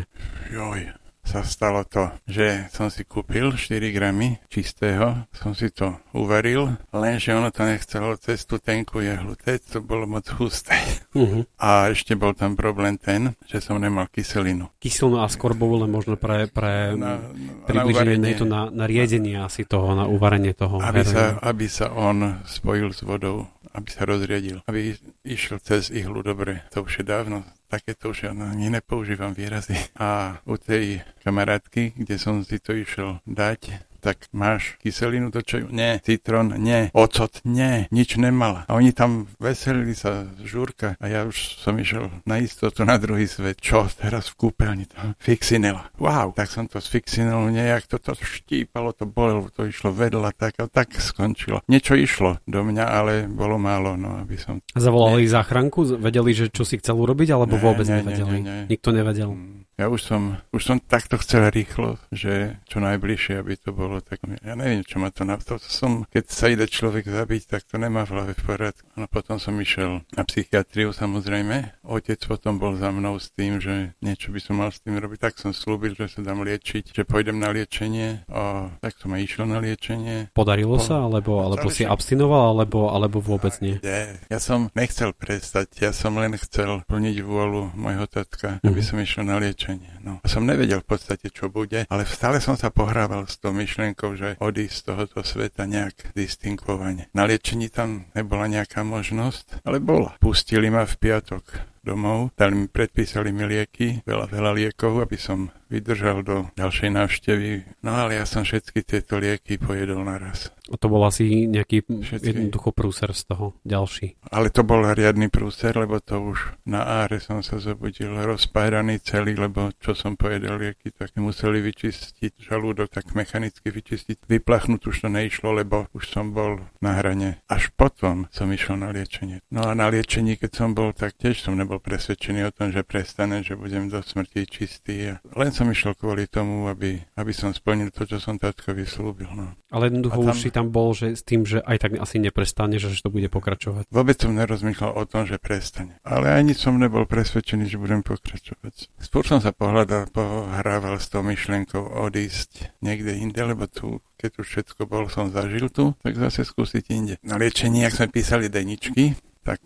Joj, 0.49 0.93
sa 1.23 1.39
stalo 1.47 1.87
to, 1.87 2.11
že 2.27 2.67
som 2.75 2.91
si 2.91 3.07
kúpil 3.07 3.55
4 3.55 3.79
gramy 3.95 4.43
čistého, 4.51 5.23
som 5.31 5.55
si 5.55 5.71
to 5.71 5.95
uvaril, 6.11 6.75
lenže 6.91 7.31
ono 7.31 7.47
to 7.49 7.63
nechcelo 7.63 8.19
cez 8.19 8.43
tú 8.43 8.59
tenku 8.59 8.99
jehlu, 8.99 9.39
to 9.39 9.79
bolo 9.79 10.03
moc 10.03 10.27
husté. 10.35 10.75
Uh-huh. 11.15 11.47
A 11.57 11.95
ešte 11.95 12.19
bol 12.19 12.35
tam 12.35 12.59
problém 12.59 12.99
ten, 12.99 13.39
že 13.47 13.63
som 13.63 13.79
nemal 13.79 14.11
kyselinu. 14.11 14.67
Kyselinu 14.83 15.23
a 15.23 15.31
skorbovú 15.31 15.87
len 15.87 15.91
možno 15.95 16.19
pre, 16.19 16.51
pre 16.51 16.99
na, 16.99 17.23
približenie 17.65 18.35
to 18.35 18.43
na, 18.43 18.67
na 18.67 18.83
riedenie 18.83 19.39
asi 19.39 19.63
toho, 19.63 19.95
na 19.95 20.05
uvarenie 20.05 20.51
toho. 20.51 20.83
Aby 20.83 21.07
sa, 21.07 21.39
aby 21.39 21.65
sa 21.71 21.87
on 21.95 22.43
spojil 22.43 22.91
s 22.91 23.01
vodou, 23.07 23.47
aby 23.71 23.89
sa 23.89 24.03
rozriedil, 24.03 24.59
aby 24.67 24.99
išiel 25.23 25.63
cez 25.63 25.87
ihlu 25.87 26.19
dobre. 26.19 26.67
To 26.75 26.83
už 26.83 27.01
je 27.01 27.05
dávno 27.07 27.47
takéto 27.73 28.13
už 28.13 28.29
ani 28.29 28.69
nepoužívam 28.69 29.33
výrazy. 29.33 29.73
A 29.97 30.37
u 30.45 30.61
tej 30.61 31.01
kamarátky, 31.25 31.97
kde 31.97 32.15
som 32.21 32.45
si 32.45 32.61
to 32.61 32.77
išiel 32.77 33.17
dať, 33.25 33.92
tak 34.03 34.27
máš 34.35 34.75
kyselinu 34.83 35.31
do 35.31 35.39
čaju? 35.39 35.71
Nie. 35.71 36.03
Citrón? 36.03 36.59
Nie. 36.59 36.91
Ocot? 36.91 37.39
Nie. 37.47 37.87
Nič 37.87 38.19
nemala. 38.19 38.67
A 38.67 38.75
oni 38.75 38.91
tam 38.91 39.31
veselili 39.39 39.95
sa 39.95 40.27
žúrka 40.43 40.99
a 40.99 41.07
ja 41.07 41.23
už 41.23 41.63
som 41.63 41.79
išiel 41.79 42.11
na 42.27 42.43
istotu 42.43 42.83
na 42.83 42.99
druhý 42.99 43.23
svet. 43.31 43.63
Čo 43.63 43.87
teraz 43.87 44.27
v 44.35 44.51
kúpeľni? 44.51 44.91
Tam 44.91 45.15
fixinela. 45.23 45.87
Wow. 45.95 46.35
Tak 46.35 46.51
som 46.51 46.67
to 46.67 46.83
s 46.83 46.91
fixinelou 46.91 47.47
nejak 47.47 47.87
toto 47.87 48.11
štípalo, 48.19 48.91
to 48.91 49.07
bolelo, 49.07 49.47
to 49.47 49.63
išlo 49.63 49.95
vedľa, 49.95 50.35
tak 50.35 50.59
a 50.59 50.67
tak 50.67 50.91
skončilo. 50.99 51.63
Niečo 51.71 51.95
išlo 51.95 52.43
do 52.43 52.59
mňa, 52.59 52.83
ale 52.83 53.13
bolo 53.31 53.55
málo, 53.55 53.95
no 53.95 54.19
aby 54.19 54.35
som... 54.35 54.59
Zavolali 54.75 55.23
záchranku? 55.23 55.95
Vedeli, 55.95 56.35
že 56.35 56.51
čo 56.51 56.67
si 56.67 56.75
chcel 56.81 56.99
urobiť, 56.99 57.31
alebo 57.31 57.55
nie, 57.55 57.63
vôbec 57.63 57.87
nie, 57.87 58.03
nevedeli? 58.03 58.37
Nie, 58.41 58.43
nie, 58.43 58.57
nie. 58.67 58.71
Nikto 58.75 58.89
nevedel? 58.91 59.31
Mm. 59.31 59.63
Ja 59.73 59.89
už 59.89 60.05
som, 60.05 60.37
už 60.53 60.61
som 60.61 60.77
takto 60.77 61.17
chcel 61.17 61.49
rýchlo, 61.49 61.97
že 62.13 62.61
čo 62.69 62.77
najbližšie, 62.77 63.41
aby 63.41 63.57
to 63.57 63.73
bolo 63.73 64.05
tak, 64.05 64.21
ja 64.21 64.53
neviem, 64.53 64.85
čo 64.85 65.01
ma 65.01 65.09
to 65.09 65.25
na 65.25 65.41
to 65.41 65.57
som, 65.57 66.05
keď 66.13 66.23
sa 66.29 66.45
ide 66.53 66.69
človek 66.69 67.09
zabiť, 67.09 67.49
tak 67.49 67.65
to 67.65 67.81
nemá 67.81 68.05
v 68.05 68.13
hlave 68.13 68.33
v 68.37 68.43
poriadku. 68.45 68.85
No 68.93 69.09
potom 69.09 69.41
som 69.41 69.57
išiel 69.57 70.05
na 70.13 70.21
psychiatriu 70.29 70.93
samozrejme. 70.93 71.81
Otec 71.89 72.21
potom 72.21 72.61
bol 72.61 72.77
za 72.77 72.93
mnou 72.93 73.17
s 73.17 73.33
tým, 73.33 73.57
že 73.57 73.97
niečo 73.97 74.29
by 74.29 74.39
som 74.45 74.61
mal 74.61 74.69
s 74.69 74.77
tým 74.77 74.93
robiť, 75.01 75.17
tak 75.17 75.41
som 75.41 75.49
slúbil, 75.49 75.97
že 75.97 76.05
sa 76.05 76.21
dám 76.21 76.45
liečiť, 76.45 76.93
že 76.93 77.01
pôjdem 77.01 77.41
na 77.41 77.49
liečenie 77.49 78.29
a 78.29 78.69
tak 78.77 78.93
som 79.01 79.09
aj 79.09 79.25
išiel 79.25 79.49
na 79.49 79.57
liečenie. 79.57 80.29
Podarilo 80.37 80.77
po... 80.77 80.85
sa, 80.85 81.01
alebo, 81.01 81.41
alebo 81.41 81.73
si 81.73 81.81
abstinoval, 81.81 82.61
alebo, 82.61 82.93
alebo 82.93 83.17
vôbec 83.17 83.57
nie? 83.57 83.81
Nie, 83.81 84.21
ja 84.29 84.37
som 84.37 84.69
nechcel 84.77 85.17
prestať, 85.17 85.81
ja 85.81 85.89
som 85.89 86.13
len 86.21 86.37
chcel 86.37 86.85
plniť 86.85 87.25
vôľu 87.25 87.73
môjho 87.73 88.05
tatka, 88.05 88.61
mm-hmm. 88.61 88.69
aby 88.69 88.79
mhm. 88.79 88.85
som 88.85 88.97
išiel 89.01 89.25
na 89.25 89.41
liečenie 89.41 89.62
riešenie. 89.63 90.03
No. 90.03 90.19
A 90.19 90.27
som 90.27 90.43
nevedel 90.43 90.83
v 90.83 90.89
podstate, 90.91 91.31
čo 91.31 91.47
bude, 91.47 91.87
ale 91.87 92.03
stále 92.03 92.43
som 92.43 92.59
sa 92.59 92.67
pohrával 92.67 93.31
s 93.31 93.39
tou 93.39 93.55
myšlienkou, 93.55 94.19
že 94.19 94.35
odísť 94.43 94.75
z 94.75 94.83
tohoto 94.83 95.19
sveta 95.23 95.63
nejak 95.63 96.11
distingovane. 96.11 97.07
Na 97.15 97.23
liečení 97.23 97.71
tam 97.71 98.11
nebola 98.11 98.51
nejaká 98.51 98.83
možnosť, 98.83 99.63
ale 99.63 99.79
bola. 99.79 100.19
Pustili 100.19 100.67
ma 100.67 100.83
v 100.83 100.99
piatok 100.99 101.71
domov, 101.83 102.31
dali 102.39 102.55
mi, 102.55 102.65
predpísali 102.71 103.35
mi 103.35 103.43
lieky, 103.43 104.07
veľa, 104.07 104.31
veľa 104.31 104.51
liekov, 104.55 105.03
aby 105.03 105.19
som 105.19 105.51
vydržal 105.67 106.23
do 106.23 106.47
ďalšej 106.55 106.89
návštevy. 106.95 107.49
No 107.83 107.99
ale 107.99 108.19
ja 108.19 108.25
som 108.27 108.47
všetky 108.47 108.87
tieto 108.87 109.19
lieky 109.19 109.59
pojedol 109.59 110.07
naraz. 110.07 110.51
To 110.63 110.87
bol 110.87 111.03
asi 111.03 111.43
nejaký 111.43 111.83
Všetky. 111.83 112.23
jednoducho 112.31 112.71
prúser 112.71 113.11
z 113.11 113.27
toho 113.27 113.51
ďalší. 113.67 114.15
Ale 114.31 114.47
to 114.47 114.63
bol 114.63 114.79
riadny 114.79 115.27
prúser, 115.27 115.75
lebo 115.75 115.99
to 115.99 116.23
už 116.23 116.55
na 116.63 117.03
áre 117.03 117.19
som 117.19 117.43
sa 117.43 117.59
zobudil 117.59 118.15
rozpáraný 118.15 119.03
celý, 119.03 119.35
lebo 119.35 119.75
čo 119.83 119.91
som 119.91 120.15
povedal 120.15 120.55
lieky, 120.63 120.95
tak 120.95 121.11
museli 121.19 121.59
vyčistiť 121.59 122.39
žalúdok, 122.39 122.95
tak 122.95 123.11
mechanicky 123.11 123.67
vyčistiť. 123.67 124.23
Vyplachnúť 124.23 124.87
už 124.87 125.03
to 125.03 125.09
neišlo, 125.11 125.51
lebo 125.51 125.91
už 125.91 126.07
som 126.07 126.31
bol 126.31 126.63
na 126.79 126.95
hrane. 126.95 127.43
Až 127.51 127.67
potom 127.75 128.31
som 128.31 128.47
išiel 128.47 128.79
na 128.79 128.95
liečenie. 128.95 129.43
No 129.51 129.67
a 129.67 129.75
na 129.75 129.91
liečení, 129.91 130.39
keď 130.39 130.51
som 130.63 130.71
bol, 130.71 130.95
tak 130.95 131.19
tiež 131.19 131.43
som 131.43 131.59
nebol 131.59 131.83
presvedčený 131.83 132.47
o 132.47 132.55
tom, 132.55 132.71
že 132.71 132.87
prestane, 132.87 133.43
že 133.43 133.59
budem 133.59 133.91
do 133.91 133.99
smrti 133.99 134.47
čistý. 134.47 135.11
A 135.11 135.19
len 135.35 135.51
som 135.51 135.67
išiel 135.67 135.91
kvôli 135.91 136.23
tomu, 136.31 136.71
aby, 136.71 137.03
aby 137.19 137.33
som 137.35 137.51
splnil 137.51 137.91
to, 137.91 138.07
čo 138.07 138.23
som 138.23 138.39
tatkovi 138.39 138.87
slúbil. 138.87 139.27
No. 139.35 139.51
Ale 139.73 139.91
jednoducho 139.91 140.21
A 140.21 140.23
tam- 140.23 140.31
už 140.31 140.39
si 140.39 140.49
tam 140.53 140.69
bol, 140.69 140.93
že 140.93 141.17
s 141.17 141.25
tým, 141.25 141.43
že 141.43 141.59
aj 141.65 141.77
tak 141.81 141.91
asi 141.97 142.21
neprestane, 142.21 142.77
že, 142.77 142.93
že 142.93 143.01
to 143.01 143.09
bude 143.09 143.25
pokračovať. 143.33 143.89
Vôbec 143.89 144.21
som 144.21 144.37
nerozmýšľal 144.37 144.93
o 144.93 145.03
tom, 145.09 145.25
že 145.25 145.41
prestane. 145.41 145.97
Ale 146.05 146.29
ani 146.29 146.53
som 146.53 146.77
nebol 146.77 147.09
presvedčený, 147.09 147.65
že 147.65 147.81
budem 147.81 148.05
pokračovať. 148.05 148.93
Skôr 149.01 149.25
som 149.25 149.41
sa 149.41 149.49
pohľadal, 149.49 150.13
pohrával 150.13 151.01
s 151.01 151.09
tou 151.09 151.25
myšlienkou 151.25 151.81
odísť 151.81 152.77
niekde 152.85 153.17
inde, 153.17 153.41
lebo 153.41 153.65
tu, 153.65 154.05
keď 154.21 154.31
už 154.37 154.45
všetko 154.45 154.85
bol, 154.85 155.09
som 155.09 155.33
zažil 155.33 155.73
tu, 155.73 155.97
tak 156.05 156.13
zase 156.13 156.45
skúsiť 156.45 156.83
inde. 156.93 157.15
Na 157.25 157.41
liečení, 157.41 157.81
ak 157.81 157.97
sme 157.97 158.07
písali 158.13 158.53
deničky, 158.53 159.17
tak 159.41 159.59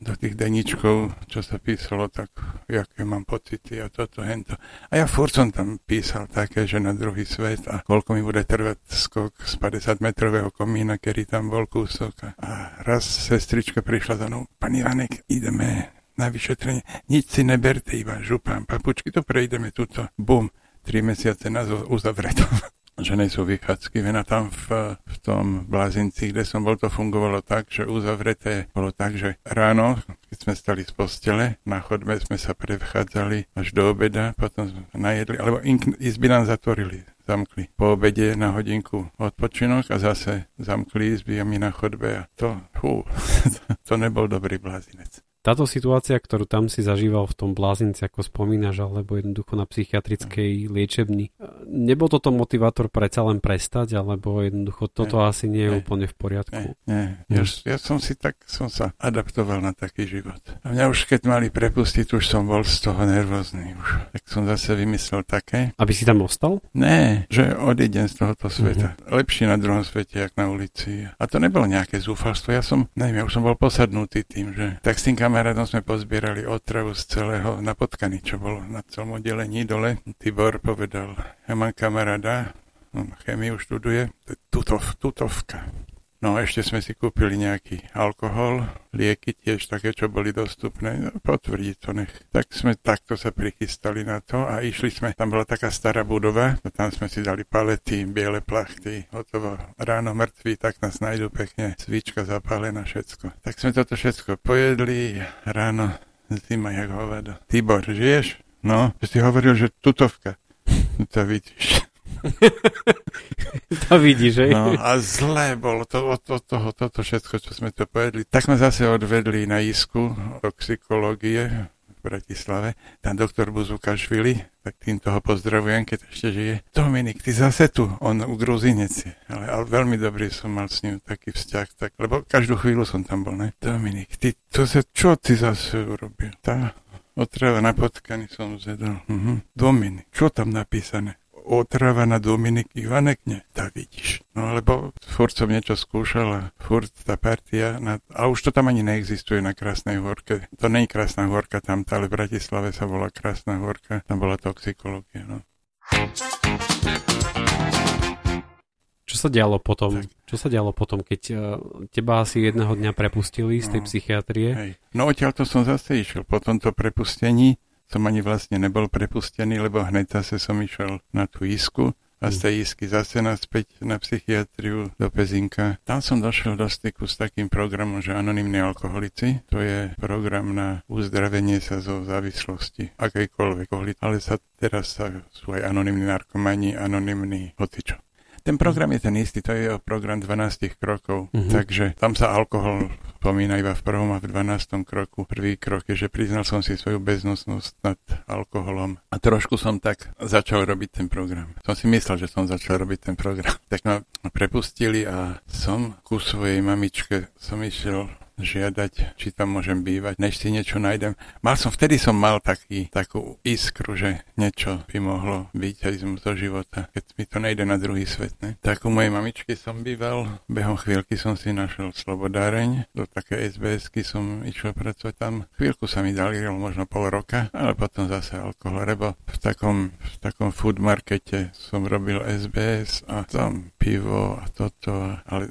do 0.00 0.12
tých 0.18 0.34
deničkov, 0.34 1.26
čo 1.30 1.40
sa 1.40 1.56
písalo, 1.62 2.10
tak 2.10 2.34
aké 2.66 3.06
mám 3.06 3.24
pocity 3.24 3.78
a 3.80 3.88
toto, 3.88 4.20
hento. 4.20 4.58
A 4.90 5.00
ja 5.00 5.06
furt 5.06 5.32
som 5.32 5.48
tam 5.54 5.78
písal 5.80 6.26
také, 6.28 6.66
že 6.66 6.82
na 6.82 6.92
druhý 6.92 7.22
svet 7.24 7.64
a 7.70 7.80
koľko 7.80 8.18
mi 8.18 8.22
bude 8.26 8.42
trvať 8.44 8.78
skok 8.84 9.32
z 9.46 9.54
50 9.56 10.04
metrového 10.04 10.50
komína, 10.50 10.98
ktorý 10.98 11.24
tam 11.24 11.48
bol 11.48 11.64
kúsok. 11.70 12.36
A 12.42 12.82
raz 12.84 13.06
sestrička 13.06 13.80
prišla 13.80 14.14
za 14.20 14.26
mnou, 14.28 14.50
pani 14.60 14.84
Vanek, 14.84 15.24
ideme 15.30 15.94
na 16.14 16.30
vyšetrenie. 16.30 16.82
Nič 17.10 17.30
si 17.30 17.42
neberte, 17.42 17.94
iba 17.96 18.20
župám, 18.22 18.66
papučky, 18.68 19.10
to 19.10 19.24
prejdeme 19.24 19.74
tuto. 19.74 20.10
Bum, 20.14 20.50
tri 20.84 21.00
mesiace 21.00 21.48
na 21.48 21.64
zo- 21.64 21.86
uzavretom 21.88 22.50
že 22.98 23.18
sú 23.26 23.42
vychádzky. 23.42 24.02
Vena 24.04 24.22
tam 24.22 24.50
v, 24.50 24.94
v 24.98 25.16
tom 25.18 25.66
Blázinci, 25.66 26.30
kde 26.30 26.46
som 26.46 26.62
bol, 26.62 26.78
to 26.78 26.86
fungovalo 26.86 27.42
tak, 27.42 27.66
že 27.70 27.88
uzavreté 27.88 28.70
bolo 28.70 28.94
tak, 28.94 29.18
že 29.18 29.40
ráno, 29.42 29.98
keď 30.30 30.36
sme 30.38 30.54
stali 30.54 30.82
z 30.86 30.92
postele, 30.94 31.46
na 31.66 31.82
chodbe 31.82 32.14
sme 32.22 32.38
sa 32.38 32.54
prevchádzali 32.54 33.54
až 33.58 33.66
do 33.74 33.90
obeda, 33.90 34.36
potom 34.38 34.70
sme 34.70 34.82
najedli, 34.94 35.36
alebo 35.42 35.58
ink- 35.66 35.98
izby 35.98 36.30
nám 36.30 36.46
zatvorili 36.46 37.02
zamkli. 37.24 37.72
Po 37.76 37.96
obede 37.96 38.36
na 38.36 38.52
hodinku 38.52 39.08
odpočinok 39.16 39.88
a 39.88 39.96
zase 39.96 40.44
zamkli 40.60 41.16
izby 41.16 41.40
a 41.40 41.44
my 41.44 41.56
na 41.56 41.70
chodbe 41.72 42.20
a 42.20 42.28
to, 42.36 42.60
fú, 42.76 43.00
to 43.88 43.94
nebol 43.96 44.28
dobrý 44.28 44.60
blázinec. 44.60 45.24
Táto 45.44 45.68
situácia, 45.68 46.16
ktorú 46.16 46.48
tam 46.48 46.72
si 46.72 46.80
zažíval 46.80 47.28
v 47.28 47.36
tom 47.36 47.50
blázinci, 47.52 48.00
ako 48.08 48.24
spomínaš, 48.24 48.80
alebo 48.80 49.20
jednoducho 49.20 49.60
na 49.60 49.68
psychiatrickej 49.68 50.72
liečebni, 50.72 51.28
nebol 51.68 52.08
toto 52.08 52.32
motivátor 52.32 52.88
predsa 52.88 53.28
len 53.28 53.44
prestať, 53.44 54.00
alebo 54.00 54.40
jednoducho 54.40 54.88
toto 54.88 55.20
Ne. 55.20 55.28
asi 55.28 55.44
nie 55.52 55.68
je 55.68 55.72
Ne. 55.76 55.78
úplne 55.84 56.06
v 56.08 56.14
poriadku? 56.16 56.72
Nie, 56.88 57.20
nie. 57.28 57.44
Ja, 57.44 57.44
ja 57.44 57.76
som 57.76 58.00
si 58.00 58.16
tak, 58.16 58.40
som 58.48 58.72
sa 58.72 58.96
adaptoval 58.96 59.60
na 59.60 59.76
taký 59.76 60.08
život. 60.08 60.40
A 60.64 60.72
mňa 60.72 60.88
už 60.88 61.04
keď 61.12 61.28
mali 61.28 61.52
prepustiť, 61.52 62.16
už 62.16 62.24
som 62.24 62.48
bol 62.48 62.64
z 62.64 62.80
toho 62.80 63.04
nervózny. 63.04 63.76
Už. 63.76 63.88
Tak 64.16 64.22
som 64.24 64.48
zase 64.48 64.72
vymyslel 64.72 65.28
také. 65.28 65.76
Aby 65.76 65.92
si 65.92 66.08
tam 66.08 66.24
ostal? 66.24 66.64
Ne, 66.72 67.28
že 67.28 67.52
odídem 67.52 68.08
z 68.08 68.16
tohoto 68.16 68.48
sveta. 68.48 68.96
Lepšie 69.12 69.44
na 69.44 69.60
druhom 69.60 69.84
svete, 69.84 70.24
jak 70.24 70.32
na 70.40 70.48
ulici. 70.48 71.04
A 71.04 71.24
to 71.28 71.36
nebolo 71.36 71.68
nejaké 71.68 72.00
zúfalstvo. 72.00 72.56
Ja 72.56 72.64
som, 72.64 72.88
neviem, 72.96 73.20
ja 73.20 73.28
už 73.28 73.36
som 73.36 73.44
bol 73.44 73.60
posadnutý 73.60 74.24
tým, 74.24 74.56
že 74.56 74.80
tak 74.80 74.96
s 74.96 75.04
tým 75.04 75.20
kamarátom 75.34 75.66
sme 75.66 75.82
pozbierali 75.82 76.46
otravu 76.46 76.94
z 76.94 77.10
celého 77.10 77.58
na 77.58 77.74
potkany, 77.74 78.22
čo 78.22 78.38
bolo 78.38 78.62
na 78.70 78.86
celom 78.86 79.18
oddelení 79.18 79.66
dole. 79.66 79.98
Tibor 80.14 80.62
povedal, 80.62 81.18
ja 81.50 81.58
mám 81.58 81.74
kamaráda, 81.74 82.54
on 82.94 83.10
chemiu 83.26 83.58
študuje, 83.58 84.14
to 84.22 84.28
je 84.30 84.38
tutov, 84.54 84.94
tutovka. 85.02 85.66
No 86.24 86.40
ešte 86.40 86.64
sme 86.64 86.80
si 86.80 86.96
kúpili 86.96 87.36
nejaký 87.36 87.92
alkohol, 87.92 88.64
lieky 88.96 89.36
tiež 89.36 89.68
také, 89.68 89.92
čo 89.92 90.08
boli 90.08 90.32
dostupné. 90.32 90.96
No, 90.96 91.12
potvrdí 91.20 91.76
to 91.76 91.92
nech. 91.92 92.08
Tak 92.32 92.48
sme 92.48 92.80
takto 92.80 93.12
sa 93.12 93.28
prichystali 93.28 94.08
na 94.08 94.24
to 94.24 94.40
a 94.40 94.64
išli 94.64 94.88
sme, 94.88 95.12
tam 95.12 95.36
bola 95.36 95.44
taká 95.44 95.68
stará 95.68 96.00
budova, 96.00 96.56
a 96.64 96.68
tam 96.72 96.88
sme 96.88 97.12
si 97.12 97.20
dali 97.20 97.44
palety, 97.44 98.08
biele 98.08 98.40
plachty, 98.40 99.04
hotovo. 99.12 99.60
Ráno 99.76 100.16
mŕtvi, 100.16 100.56
tak 100.56 100.80
nás 100.80 101.04
nájdu 101.04 101.28
pekne, 101.28 101.76
svíčka 101.76 102.24
zapálená, 102.24 102.88
všetko. 102.88 103.44
Tak 103.44 103.60
sme 103.60 103.76
toto 103.76 103.92
všetko 103.92 104.40
pojedli, 104.40 105.20
ráno 105.44 105.92
zima 106.48 106.72
jak 106.72 106.88
hovado. 106.88 107.36
Tibor, 107.52 107.84
žiješ? 107.84 108.40
No, 108.64 108.96
si 109.04 109.20
hovoril, 109.20 109.52
že 109.60 109.68
tutovka. 109.68 110.40
To 111.12 111.20
vidíš. 111.28 111.83
to 113.88 113.94
vidíš, 114.00 114.32
že? 114.34 114.44
No 114.50 114.74
a 114.76 114.96
zlé 115.00 115.56
bolo 115.56 115.84
to, 115.84 116.04
od 116.08 116.20
to, 116.20 116.40
toho, 116.40 116.72
toto 116.72 117.04
všetko, 117.04 117.34
čo 117.40 117.50
sme 117.52 117.70
to 117.70 117.84
povedali. 117.84 118.24
Tak 118.24 118.48
sme 118.48 118.56
zase 118.56 118.88
odvedli 118.88 119.44
na 119.44 119.60
isku 119.60 120.12
toxikológie 120.40 121.68
v 121.88 121.98
Bratislave. 122.00 122.76
Tam 123.00 123.16
doktor 123.16 123.52
Buzukašvili, 123.52 124.40
tak 124.64 124.76
týmto 124.80 125.12
ho 125.12 125.20
pozdravujem, 125.20 125.84
keď 125.84 125.98
ešte 126.08 126.28
žije. 126.32 126.54
Dominik, 126.72 127.20
ty 127.20 127.32
zase 127.32 127.68
tu, 127.68 127.88
on 128.00 128.24
u 128.24 128.34
Gruzinec 128.36 128.92
je. 128.92 129.12
Ale, 129.28 129.44
ale 129.48 129.64
veľmi 129.68 129.96
dobrý 130.00 130.28
som 130.32 130.52
mal 130.52 130.68
s 130.68 130.84
ním 130.84 131.00
taký 131.00 131.32
vzťah, 131.32 131.68
tak, 131.76 131.90
lebo 132.00 132.24
každú 132.24 132.56
chvíľu 132.56 132.88
som 132.88 133.04
tam 133.04 133.24
bol, 133.24 133.36
ne? 133.36 133.52
Dominik, 133.60 134.16
ty, 134.16 134.36
to 134.52 134.64
sa, 134.64 134.80
čo 134.84 135.16
ty 135.20 135.36
zase 135.36 135.84
urobil? 135.84 136.32
Tá 136.40 136.76
otrava 137.14 137.62
na 137.62 137.72
potkany 137.72 138.26
som 138.26 138.58
zjedol. 138.58 139.00
Mhm. 139.06 139.54
Dominik, 139.54 140.10
čo 140.10 140.28
tam 140.28 140.50
napísané? 140.50 141.18
Otrava 141.44 142.08
na 142.08 142.16
Dominik 142.16 142.72
Ivanek? 142.72 143.20
Nie, 143.28 143.44
tak 143.52 143.76
vidíš. 143.76 144.24
No 144.32 144.56
lebo 144.56 144.96
furt 145.04 145.36
som 145.36 145.52
niečo 145.52 145.76
skúšal 145.76 146.50
furt 146.56 146.90
tá 147.04 147.20
partia, 147.20 147.76
na, 147.78 148.00
a 148.10 148.26
už 148.26 148.48
to 148.48 148.50
tam 148.50 148.72
ani 148.72 148.80
neexistuje 148.80 149.44
na 149.44 149.52
Krásnej 149.52 150.00
horke. 150.00 150.48
To 150.56 150.66
je 150.66 150.88
Krásna 150.88 151.28
horka 151.28 151.60
tam, 151.60 151.84
ale 151.86 152.08
v 152.08 152.16
Bratislave 152.16 152.72
sa 152.72 152.88
volá 152.88 153.12
Krásna 153.12 153.60
horka, 153.60 154.00
tam 154.08 154.18
bola 154.18 154.40
toxikológia. 154.40 155.28
No. 155.28 155.44
Čo 159.04 159.16
sa 159.20 159.28
dialo 159.28 159.60
potom? 159.60 160.00
Tak. 160.00 160.08
Čo 160.24 160.36
sa 160.40 160.48
dialo 160.48 160.72
potom, 160.72 161.04
keď 161.04 161.20
uh, 161.30 161.36
teba 161.92 162.24
asi 162.24 162.40
jedného 162.40 162.72
dňa 162.72 162.96
prepustili 162.96 163.60
z 163.60 163.76
tej 163.76 163.80
No. 163.80 163.86
psychiatrie? 163.86 164.50
Hej. 164.56 164.70
No 164.96 165.06
odtiaľ 165.06 165.36
to 165.36 165.44
som 165.44 165.62
zase 165.62 166.00
išiel. 166.00 166.24
Po 166.24 166.40
tomto 166.40 166.72
prepustení 166.72 167.60
som 167.90 168.02
ani 168.08 168.24
vlastne 168.24 168.56
nebol 168.58 168.88
prepustený, 168.90 169.60
lebo 169.60 169.84
hneď 169.84 170.20
zase 170.20 170.40
som 170.40 170.58
išiel 170.60 171.00
na 171.12 171.28
tú 171.28 171.44
isku 171.48 171.92
a 172.24 172.32
z 172.32 172.36
tej 172.40 172.54
isky 172.64 172.88
zase 172.88 173.20
naspäť 173.20 173.84
na 173.84 174.00
psychiatriu 174.00 174.88
do 174.96 175.06
Pezinka. 175.12 175.76
Tam 175.84 176.00
som 176.00 176.24
došiel 176.24 176.56
do 176.56 176.64
styku 176.72 177.04
s 177.04 177.20
takým 177.20 177.52
programom, 177.52 178.00
že 178.00 178.16
anonimní 178.16 178.64
alkoholici, 178.64 179.44
to 179.52 179.60
je 179.60 179.92
program 180.00 180.56
na 180.56 180.80
uzdravenie 180.88 181.60
sa 181.60 181.84
zo 181.84 182.00
závislosti, 182.00 182.96
akejkoľvek, 182.96 183.68
ale 184.00 184.24
sa 184.24 184.40
teraz 184.56 184.96
sa, 184.96 185.12
sú 185.36 185.52
aj 185.52 185.68
anonimní 185.68 186.08
narkomani, 186.08 186.72
anonimní 186.72 187.52
hocičo. 187.60 188.00
Ten 188.44 188.60
program 188.60 188.92
je 188.92 189.00
ten 189.00 189.16
istý, 189.16 189.40
to 189.40 189.50
je 189.50 189.80
program 189.80 190.20
12 190.20 190.76
krokov, 190.76 191.32
Mhm. 191.32 191.48
takže 191.48 191.84
tam 191.96 192.12
sa 192.12 192.28
alkohol 192.30 192.92
spomína 193.16 193.56
iba 193.56 193.72
v 193.72 193.80
prvom 193.80 194.12
a 194.12 194.20
v 194.20 194.28
12. 194.28 194.84
kroku. 194.84 195.24
Prvý 195.24 195.56
krok 195.56 195.88
je, 195.88 195.96
že 195.96 196.12
priznal 196.12 196.44
som 196.44 196.60
si 196.60 196.76
svoju 196.76 197.00
beznosnosť 197.00 197.72
nad 197.80 197.96
alkoholom 198.28 199.00
a 199.08 199.16
trošku 199.16 199.56
som 199.56 199.80
tak 199.80 200.12
začal 200.20 200.68
robiť 200.68 200.90
ten 200.92 201.06
program. 201.08 201.56
Som 201.64 201.72
si 201.72 201.88
myslel, 201.88 202.20
že 202.20 202.28
som 202.28 202.44
začal 202.44 202.76
robiť 202.76 203.00
ten 203.02 203.16
program. 203.16 203.48
Tak 203.64 203.80
ma 203.82 204.04
prepustili 204.28 205.02
a 205.02 205.40
som 205.46 205.96
ku 206.04 206.20
svojej 206.20 206.60
mamičke 206.60 207.32
som 207.34 207.58
išiel 207.58 208.12
žiadať, 208.38 209.18
či 209.18 209.28
tam 209.30 209.54
môžem 209.54 209.86
bývať, 209.86 210.18
než 210.18 210.38
si 210.38 210.50
niečo 210.50 210.82
nájdem. 210.82 211.14
Mal 211.40 211.54
som, 211.54 211.70
vtedy 211.70 212.00
som 212.00 212.16
mal 212.18 212.42
taký, 212.42 212.90
takú 212.90 213.38
iskru, 213.46 213.94
že 213.94 214.26
niečo 214.34 214.82
by 214.90 214.98
mohlo 214.98 215.48
byť 215.54 215.76
aj 215.86 215.94
zo 216.18 216.32
života, 216.34 216.90
keď 216.90 217.04
mi 217.14 217.24
to 217.24 217.36
nejde 217.38 217.64
na 217.66 217.76
druhý 217.78 218.06
svet. 218.08 218.34
Ne? 218.42 218.58
Tak 218.58 218.82
u 218.86 218.90
mojej 218.90 219.10
mamičky 219.10 219.54
som 219.54 219.86
býval, 219.86 220.42
behom 220.50 220.74
chvíľky 220.74 221.14
som 221.14 221.38
si 221.38 221.54
našiel 221.54 221.94
slobodáreň, 221.94 222.90
do 222.94 223.06
také 223.06 223.38
SBS-ky 223.50 224.02
som 224.02 224.42
išiel 224.42 224.74
pracovať 224.74 225.14
tam. 225.14 225.34
Chvíľku 225.54 225.86
sa 225.86 226.02
mi 226.02 226.10
dali, 226.10 226.42
možno 226.50 226.86
pol 226.90 227.10
roka, 227.10 227.50
ale 227.54 227.74
potom 227.78 228.10
zase 228.10 228.38
alkohol, 228.38 228.86
lebo 228.86 229.14
v 229.30 229.38
takom, 229.38 229.76
v 229.94 230.16
takom 230.18 230.50
food 230.50 230.82
markete 230.82 231.54
som 231.54 231.86
robil 231.86 232.20
SBS 232.24 233.06
a 233.06 233.22
tam 233.24 233.74
pivo 233.78 234.38
a 234.40 234.44
toto, 234.50 235.18
ale 235.28 235.50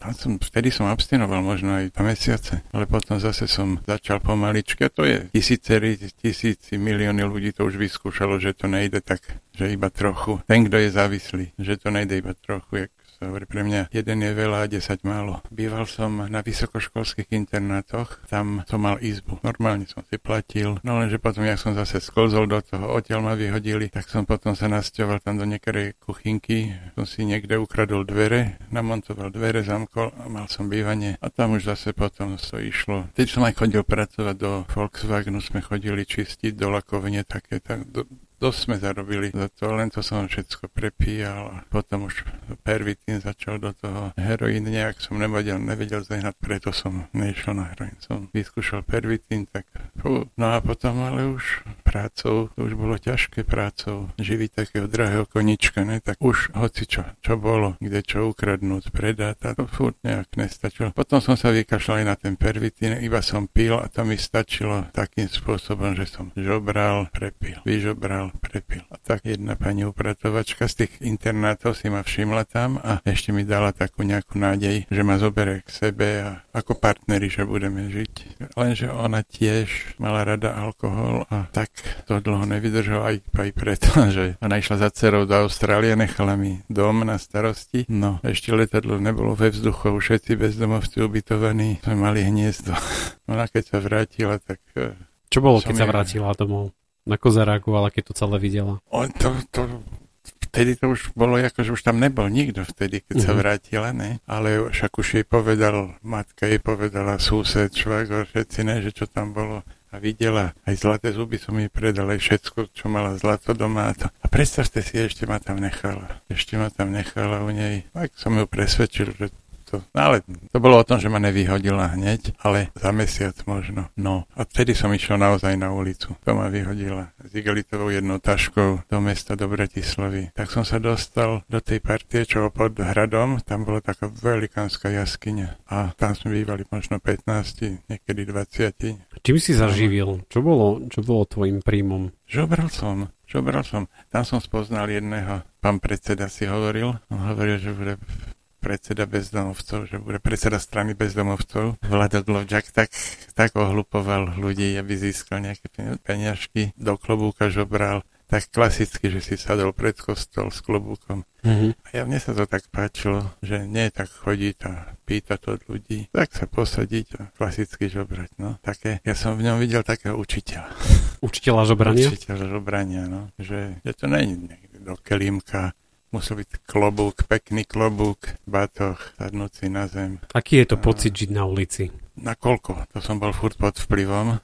tam 0.00 0.16
som, 0.16 0.32
vtedy 0.40 0.72
som 0.72 0.88
abstinoval 0.88 1.44
možno 1.44 1.76
aj 1.76 1.92
dva 1.92 2.02
mesiace, 2.08 2.64
ale 2.72 2.88
potom 2.88 3.20
zase 3.20 3.44
som 3.44 3.76
začal 3.84 4.24
pomaličky 4.24 4.88
to 4.88 5.04
je 5.04 5.28
tisícery, 5.28 6.00
tisíci, 6.00 6.80
milióny 6.80 7.20
ľudí 7.28 7.52
to 7.52 7.68
už 7.68 7.76
vyskúšalo, 7.76 8.40
že 8.40 8.56
to 8.56 8.64
nejde 8.64 9.04
tak, 9.04 9.20
že 9.52 9.76
iba 9.76 9.92
trochu. 9.92 10.40
Ten, 10.48 10.64
kto 10.64 10.80
je 10.80 10.88
závislý, 10.88 11.44
že 11.60 11.76
to 11.76 11.92
nejde 11.92 12.16
iba 12.16 12.32
trochu, 12.32 12.88
jak 12.88 12.92
sa 13.20 13.28
hovorí 13.28 13.44
pre 13.44 13.60
mňa, 13.60 13.92
jeden 13.92 14.24
je 14.24 14.32
veľa 14.32 14.64
a 14.64 14.70
10 14.72 15.04
málo. 15.04 15.44
Býval 15.52 15.84
som 15.84 16.24
na 16.32 16.40
vysokoškolských 16.40 17.28
internátoch, 17.36 18.24
tam 18.32 18.64
som 18.64 18.80
mal 18.80 18.96
izbu. 18.96 19.44
Normálne 19.44 19.84
som 19.84 20.00
si 20.08 20.16
platil, 20.16 20.80
no 20.80 20.96
lenže 20.96 21.20
potom, 21.20 21.44
ja 21.44 21.60
som 21.60 21.76
zase 21.76 22.00
sklzol 22.00 22.48
do 22.48 22.64
toho, 22.64 22.88
odtiaľ 22.96 23.20
ma 23.20 23.36
vyhodili, 23.36 23.92
tak 23.92 24.08
som 24.08 24.24
potom 24.24 24.56
sa 24.56 24.72
nasťoval 24.72 25.20
tam 25.20 25.36
do 25.36 25.44
niektorej 25.44 26.00
kuchynky, 26.00 26.72
som 26.96 27.04
si 27.04 27.28
niekde 27.28 27.60
ukradol 27.60 28.08
dvere, 28.08 28.56
namontoval 28.72 29.28
dvere, 29.28 29.60
zamkol 29.68 30.16
a 30.16 30.24
mal 30.32 30.48
som 30.48 30.72
bývanie 30.72 31.20
a 31.20 31.28
tam 31.28 31.60
už 31.60 31.76
zase 31.76 31.92
potom 31.92 32.40
to 32.40 32.56
išlo. 32.56 33.04
Teď 33.12 33.26
som 33.28 33.44
aj 33.44 33.60
chodil 33.60 33.84
pracovať 33.84 34.36
do 34.40 34.64
Volkswagenu, 34.72 35.44
sme 35.44 35.60
chodili 35.60 36.08
čistiť 36.08 36.56
do 36.56 36.72
lakovne 36.72 37.20
také, 37.28 37.60
tak 37.60 37.84
do, 37.84 38.08
dosť 38.40 38.58
sme 38.58 38.76
zarobili 38.80 39.28
za 39.36 39.52
to, 39.52 39.76
len 39.76 39.92
to 39.92 40.00
som 40.00 40.24
všetko 40.24 40.72
prepíjal 40.72 41.52
a 41.52 41.56
potom 41.68 42.08
už 42.08 42.24
pervitín 42.64 43.20
začal 43.20 43.60
do 43.60 43.76
toho. 43.76 44.16
Heroín 44.16 44.64
nejak 44.64 44.98
som 44.98 45.20
nevedel, 45.20 45.60
nevedel 45.60 46.00
zahnať, 46.00 46.34
preto 46.40 46.72
som 46.72 47.04
nešiel 47.12 47.60
na 47.60 47.68
heroín. 47.70 47.94
Som 48.00 48.32
vyskúšal 48.32 48.80
pervitín, 48.82 49.44
tak 49.44 49.68
fú. 50.00 50.24
No 50.40 50.56
a 50.56 50.64
potom 50.64 51.04
ale 51.04 51.28
už 51.36 51.68
prácou, 51.84 52.48
to 52.56 52.60
už 52.64 52.72
bolo 52.78 52.96
ťažké 52.96 53.44
prácou, 53.44 54.08
živiť 54.16 54.50
takého 54.64 54.86
drahého 54.88 55.28
konička, 55.28 55.84
ne? 55.84 56.00
tak 56.00 56.16
už 56.22 56.56
hoci 56.56 56.88
čo, 56.88 57.04
čo 57.20 57.36
bolo, 57.36 57.76
kde 57.76 58.00
čo 58.00 58.32
ukradnúť, 58.32 58.88
predať, 58.88 59.36
a 59.44 59.52
to 59.52 59.68
furt 59.68 59.98
nejak 60.00 60.32
nestačilo. 60.40 60.96
Potom 60.96 61.20
som 61.20 61.36
sa 61.36 61.52
vykašľal 61.52 62.02
aj 62.02 62.06
na 62.06 62.16
ten 62.16 62.34
pervitín, 62.40 62.96
iba 63.04 63.20
som 63.20 63.44
pil 63.44 63.76
a 63.76 63.90
to 63.90 64.06
mi 64.06 64.16
stačilo 64.16 64.88
takým 64.96 65.28
spôsobom, 65.28 65.92
že 65.98 66.08
som 66.08 66.32
žobral, 66.38 67.10
prepil, 67.12 67.60
vyžobral, 67.66 68.29
prepil. 68.38 68.86
A 68.90 68.96
tak 69.00 69.26
jedna 69.26 69.58
pani 69.58 69.82
upratovačka 69.82 70.70
z 70.70 70.86
tých 70.86 70.92
internátov 71.02 71.74
si 71.74 71.90
ma 71.90 72.06
všimla 72.06 72.46
tam 72.46 72.78
a 72.78 73.02
ešte 73.02 73.34
mi 73.34 73.42
dala 73.42 73.74
takú 73.74 74.06
nejakú 74.06 74.38
nádej, 74.38 74.86
že 74.86 75.02
ma 75.02 75.18
zoberie 75.18 75.66
k 75.66 75.70
sebe 75.70 76.08
a 76.22 76.30
ako 76.54 76.78
partneri, 76.78 77.30
že 77.30 77.46
budeme 77.46 77.90
žiť. 77.90 78.12
Lenže 78.54 78.90
ona 78.90 79.22
tiež 79.26 79.96
mala 79.98 80.22
rada 80.26 80.54
alkohol 80.54 81.26
a 81.30 81.50
tak 81.50 81.70
to 82.06 82.18
dlho 82.18 82.46
nevydržala 82.46 83.14
aj, 83.14 83.16
aj 83.34 83.50
preto, 83.54 83.90
že 84.16 84.24
ona 84.38 84.58
išla 84.58 84.76
za 84.82 84.88
dcerou 84.90 85.26
do 85.26 85.46
Austrálie, 85.46 85.94
nechala 85.94 86.34
mi 86.34 86.62
dom 86.70 87.02
na 87.06 87.16
starosti. 87.16 87.86
No, 87.90 88.18
ešte 88.22 88.52
letadlo 88.54 89.00
nebolo 89.00 89.32
ve 89.34 89.50
vzduchu, 89.50 89.96
všetci 89.98 90.36
bezdomovci 90.36 91.02
ubytovaní, 91.02 91.80
sme 91.82 91.96
mali 91.96 92.26
hniezdo. 92.26 92.74
Ona 93.32 93.46
keď 93.46 93.62
sa 93.64 93.78
vrátila, 93.78 94.36
tak... 94.42 94.58
Eh, 94.74 94.94
Čo 95.30 95.38
bolo, 95.40 95.62
keď 95.62 95.74
sa 95.74 95.86
vrátila 95.86 96.34
domov? 96.34 96.74
Ako 97.10 97.34
zareagovala, 97.34 97.90
keď 97.90 98.02
to 98.10 98.12
celé 98.14 98.36
videla? 98.38 98.78
O, 98.88 99.04
to, 99.10 99.34
to, 99.50 99.82
vtedy 100.50 100.78
to 100.78 100.94
už 100.94 101.14
bolo 101.14 101.38
ako, 101.38 101.62
že 101.62 101.74
už 101.74 101.82
tam 101.82 101.98
nebol 101.98 102.26
nikto 102.26 102.62
vtedy, 102.66 103.02
keď 103.02 103.14
uh-huh. 103.14 103.26
sa 103.26 103.32
mhm. 103.34 103.38
vrátila, 103.38 103.90
ne? 103.90 104.10
Ale 104.26 104.70
však 104.70 104.90
už 104.94 105.06
jej 105.20 105.26
povedal, 105.26 105.98
matka 106.02 106.46
jej 106.46 106.62
povedala 106.62 107.18
sused, 107.18 107.74
švagor, 107.74 108.26
všetci, 108.30 108.58
ne, 108.66 108.82
že 108.82 108.90
čo 108.94 109.10
tam 109.10 109.34
bolo 109.34 109.66
a 109.90 109.98
videla 109.98 110.54
aj 110.70 110.86
zlaté 110.86 111.10
zuby 111.10 111.34
som 111.34 111.58
jej 111.58 111.66
predal, 111.66 112.06
aj 112.14 112.22
všetko, 112.22 112.70
čo 112.70 112.86
mala 112.86 113.18
zlato 113.18 113.50
doma 113.58 113.90
a 113.90 113.92
to. 113.94 114.06
A 114.22 114.26
predstavte 114.30 114.86
si, 114.86 114.94
ešte 114.94 115.26
ma 115.26 115.42
tam 115.42 115.58
nechala. 115.58 116.22
Ešte 116.30 116.54
ma 116.54 116.70
tam 116.70 116.94
nechala 116.94 117.42
u 117.42 117.50
nej. 117.50 117.90
Tak 117.90 118.14
som 118.14 118.38
ju 118.38 118.46
presvedčil, 118.46 119.18
že 119.18 119.34
to, 119.70 119.78
no 119.94 120.00
ale 120.02 120.26
to 120.26 120.58
bolo 120.58 120.82
o 120.82 120.86
tom, 120.86 120.98
že 120.98 121.06
ma 121.06 121.22
nevyhodila 121.22 121.94
hneď, 121.94 122.34
ale 122.42 122.74
za 122.74 122.90
mesiac 122.90 123.38
možno. 123.46 123.86
No 123.94 124.26
a 124.34 124.42
vtedy 124.42 124.74
som 124.74 124.90
išiel 124.90 125.14
naozaj 125.16 125.54
na 125.54 125.70
ulicu. 125.70 126.18
To 126.26 126.30
ma 126.34 126.50
vyhodila 126.50 127.14
s 127.22 127.30
igelitovou 127.30 127.94
jednou 127.94 128.18
taškou 128.18 128.90
do 128.90 128.98
mesta 128.98 129.38
do 129.38 129.46
Bratislavy. 129.46 130.34
Tak 130.34 130.50
som 130.50 130.66
sa 130.66 130.82
dostal 130.82 131.46
do 131.46 131.62
tej 131.62 131.78
partie, 131.78 132.26
čo 132.26 132.50
pod 132.50 132.74
hradom, 132.74 133.38
tam 133.46 133.62
bola 133.62 133.78
taká 133.78 134.10
velikánska 134.10 134.90
jaskyňa 134.90 135.70
a 135.70 135.94
tam 135.94 136.18
sme 136.18 136.42
bývali 136.42 136.66
možno 136.66 136.98
15, 136.98 137.86
niekedy 137.86 138.26
20. 138.26 139.22
Čím 139.22 139.36
si 139.38 139.52
zaživil? 139.54 140.26
Čo 140.26 140.42
bolo, 140.42 140.82
čo 140.90 141.04
bolo 141.06 141.22
tvojim 141.28 141.62
príjmom? 141.62 142.10
Žobral 142.26 142.70
som, 142.70 143.10
žobral 143.26 143.62
som. 143.62 143.86
Tam 144.10 144.22
som 144.26 144.42
spoznal 144.42 144.90
jedného, 144.90 145.46
pán 145.62 145.78
predseda 145.78 146.26
si 146.26 146.46
hovoril, 146.46 146.98
on 147.10 147.20
hovoril, 147.20 147.58
že 147.58 147.70
bude 147.74 147.94
predseda 148.60 149.08
bezdomovcov, 149.08 149.88
že 149.88 149.96
bude 149.96 150.20
predseda 150.20 150.60
strany 150.60 150.92
bezdomovcov. 150.92 151.80
Vladok 151.80 152.28
Lovďak 152.28 152.68
tak, 152.70 152.92
tak 153.32 153.56
ohlupoval 153.56 154.36
ľudí, 154.36 154.76
aby 154.76 154.92
získal 155.00 155.40
nejaké 155.40 155.72
peniažky, 156.04 156.76
do 156.76 157.00
klobúka 157.00 157.48
žobral 157.48 158.04
tak 158.30 158.46
klasicky, 158.46 159.10
že 159.10 159.18
si 159.18 159.34
sadol 159.34 159.74
pred 159.74 159.98
kostol 159.98 160.54
s 160.54 160.62
klobúkom. 160.62 161.26
Mm-hmm. 161.42 161.70
A 161.82 161.88
ja 161.90 162.02
mne 162.06 162.22
sa 162.22 162.30
to 162.30 162.46
tak 162.46 162.62
páčilo, 162.70 163.26
že 163.42 163.66
nie 163.66 163.90
tak 163.90 164.06
chodiť 164.06 164.56
a 164.70 164.94
pýtať 165.02 165.40
od 165.50 165.60
ľudí, 165.66 166.06
tak 166.14 166.30
sa 166.30 166.46
posadiť 166.46 167.06
a 167.18 167.22
klasicky 167.34 167.90
žobrať. 167.90 168.30
No. 168.38 168.54
Také, 168.62 169.02
ja 169.02 169.18
som 169.18 169.34
v 169.34 169.50
ňom 169.50 169.58
videl 169.58 169.82
takého 169.82 170.14
učiteľa. 170.14 170.70
Učiteľa 171.26 171.62
žobrania? 171.66 172.06
Učiteľa 172.06 172.46
žobrania, 172.46 173.02
no. 173.10 173.34
Že, 173.34 173.82
že 173.82 173.92
to 173.98 174.06
není 174.06 174.46
do 174.78 174.94
kelímka, 175.02 175.74
musel 176.10 176.42
byť 176.42 176.66
klobúk, 176.66 177.26
pekný 177.30 177.62
klobúk, 177.66 178.34
batoh, 178.46 178.98
sadnúci 179.18 179.70
na 179.70 179.86
zem. 179.86 180.18
Aký 180.34 180.62
je 180.62 180.74
to 180.74 180.76
pocit 180.78 181.14
žiť 181.14 181.30
na 181.30 181.46
ulici? 181.46 181.90
Na 182.18 182.34
koľko? 182.34 182.90
To 182.92 182.98
som 182.98 183.22
bol 183.22 183.30
furt 183.30 183.56
pod 183.56 183.78
vplyvom. 183.78 184.42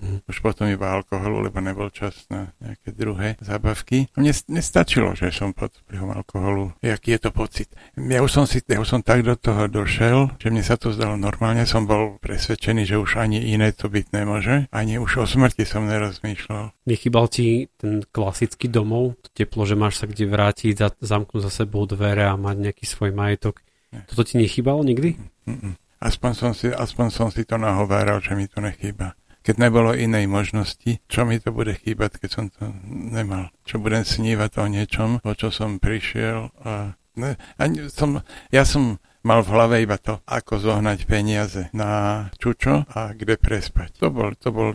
Mm. 0.00 0.24
Už 0.24 0.40
potom 0.40 0.64
iba 0.66 0.96
alkoholu, 0.96 1.44
lebo 1.44 1.60
nebol 1.60 1.92
čas 1.92 2.24
na 2.32 2.56
nejaké 2.58 2.96
druhé 2.96 3.36
zábavky. 3.44 4.08
Mne, 4.16 4.32
mne 4.48 4.62
stačilo, 4.64 5.12
že 5.12 5.28
som 5.28 5.52
pod 5.52 5.76
vplyvom 5.84 6.16
alkoholu. 6.16 6.72
Jaký 6.80 7.16
je 7.16 7.20
to 7.20 7.30
pocit? 7.30 7.68
Ja 8.00 8.24
už 8.24 8.32
som, 8.32 8.44
si, 8.48 8.64
ja 8.64 8.80
už 8.80 8.88
som 8.88 9.00
tak 9.04 9.22
do 9.22 9.36
toho 9.36 9.68
došel, 9.68 10.32
že 10.40 10.48
mne 10.48 10.64
sa 10.64 10.80
to 10.80 10.90
zdalo 10.96 11.20
normálne. 11.20 11.68
Som 11.68 11.84
bol 11.84 12.16
presvedčený, 12.24 12.88
že 12.88 12.96
už 12.96 13.20
ani 13.20 13.52
iné 13.52 13.76
to 13.76 13.92
byť 13.92 14.06
nemôže. 14.16 14.72
Ani 14.72 14.96
už 14.96 15.20
o 15.20 15.24
smrti 15.28 15.68
som 15.68 15.84
nerozmýšľal. 15.84 16.72
Nechybal 16.88 17.28
ti 17.28 17.68
ten 17.76 18.00
klasický 18.08 18.72
domov, 18.72 19.20
to 19.20 19.28
teplo, 19.36 19.68
že 19.68 19.76
máš 19.76 20.00
sa 20.00 20.08
kde 20.08 20.24
vrátiť, 20.24 20.74
za, 20.80 20.88
zamknúť 20.96 21.44
za 21.44 21.52
sebou 21.52 21.84
dvere 21.84 22.24
a 22.24 22.40
mať 22.40 22.56
nejaký 22.72 22.84
svoj 22.88 23.12
majetok. 23.12 23.60
Nie. 23.92 24.08
Toto 24.08 24.24
ti 24.24 24.40
nechybalo 24.40 24.80
nikdy? 24.80 25.20
Mm-mm. 25.44 25.76
Aspoň 26.00 26.30
som, 26.32 26.52
si, 26.56 26.72
aspoň 26.72 27.06
som 27.12 27.28
si 27.28 27.44
to 27.44 27.60
nahováral, 27.60 28.24
že 28.24 28.32
mi 28.32 28.48
to 28.48 28.64
nechýba 28.64 29.19
keď 29.40 29.54
nebolo 29.56 29.96
inej 29.96 30.28
možnosti, 30.28 31.00
čo 31.08 31.24
mi 31.24 31.40
to 31.40 31.50
bude 31.50 31.72
chýbať, 31.80 32.20
keď 32.20 32.30
som 32.30 32.44
to 32.52 32.70
nemal. 32.86 33.48
Čo 33.64 33.80
budem 33.80 34.04
snívať 34.04 34.50
o 34.60 34.66
niečom, 34.68 35.10
o 35.24 35.32
čo 35.32 35.48
som 35.48 35.80
prišiel 35.80 36.52
a, 36.64 36.94
ne, 37.16 37.30
a 37.56 37.62
som, 37.88 38.20
ja 38.52 38.64
som 38.68 39.00
mal 39.20 39.44
v 39.44 39.52
hlave 39.52 39.76
iba 39.84 40.00
to, 40.00 40.20
ako 40.24 40.60
zohnať 40.60 41.04
peniaze 41.04 41.68
na 41.76 42.26
čučo 42.40 42.88
a 42.88 43.12
kde 43.12 43.36
prespať. 43.36 44.00
To 44.00 44.08
bol, 44.08 44.32
to 44.36 44.48
bol 44.52 44.72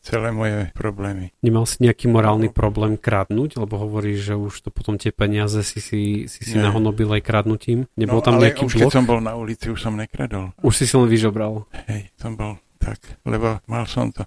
celé 0.00 0.32
moje 0.32 0.72
problémy. 0.72 1.34
Nemal 1.44 1.68
si 1.68 1.84
nejaký 1.84 2.08
morálny 2.08 2.48
problém 2.48 2.96
kradnúť, 2.96 3.60
lebo 3.60 3.76
hovoríš, 3.76 4.32
že 4.32 4.34
už 4.38 4.54
to 4.64 4.68
potom 4.72 4.96
tie 4.96 5.12
peniaze 5.12 5.60
si 5.66 5.82
si, 5.82 6.02
si, 6.30 6.40
si 6.40 6.56
nahonobil 6.56 7.10
aj 7.12 7.22
kradnutím? 7.22 7.84
Nebol 7.98 8.22
no, 8.22 8.24
tam 8.24 8.40
ale 8.40 8.48
nejaký 8.48 8.64
už 8.64 8.72
blok? 8.78 8.82
keď 8.88 8.94
som 8.94 9.04
bol 9.04 9.20
na 9.20 9.36
ulici, 9.36 9.68
už 9.68 9.80
som 9.80 9.92
nekradol. 9.98 10.56
Už 10.64 10.72
si 10.72 10.84
si 10.88 10.94
len 10.96 11.10
vyžobral. 11.10 11.68
Hej, 11.90 12.08
som 12.16 12.38
bol 12.38 12.56
tak, 12.86 13.18
lebo 13.26 13.58
mal 13.66 13.90
som 13.90 14.14
to. 14.14 14.22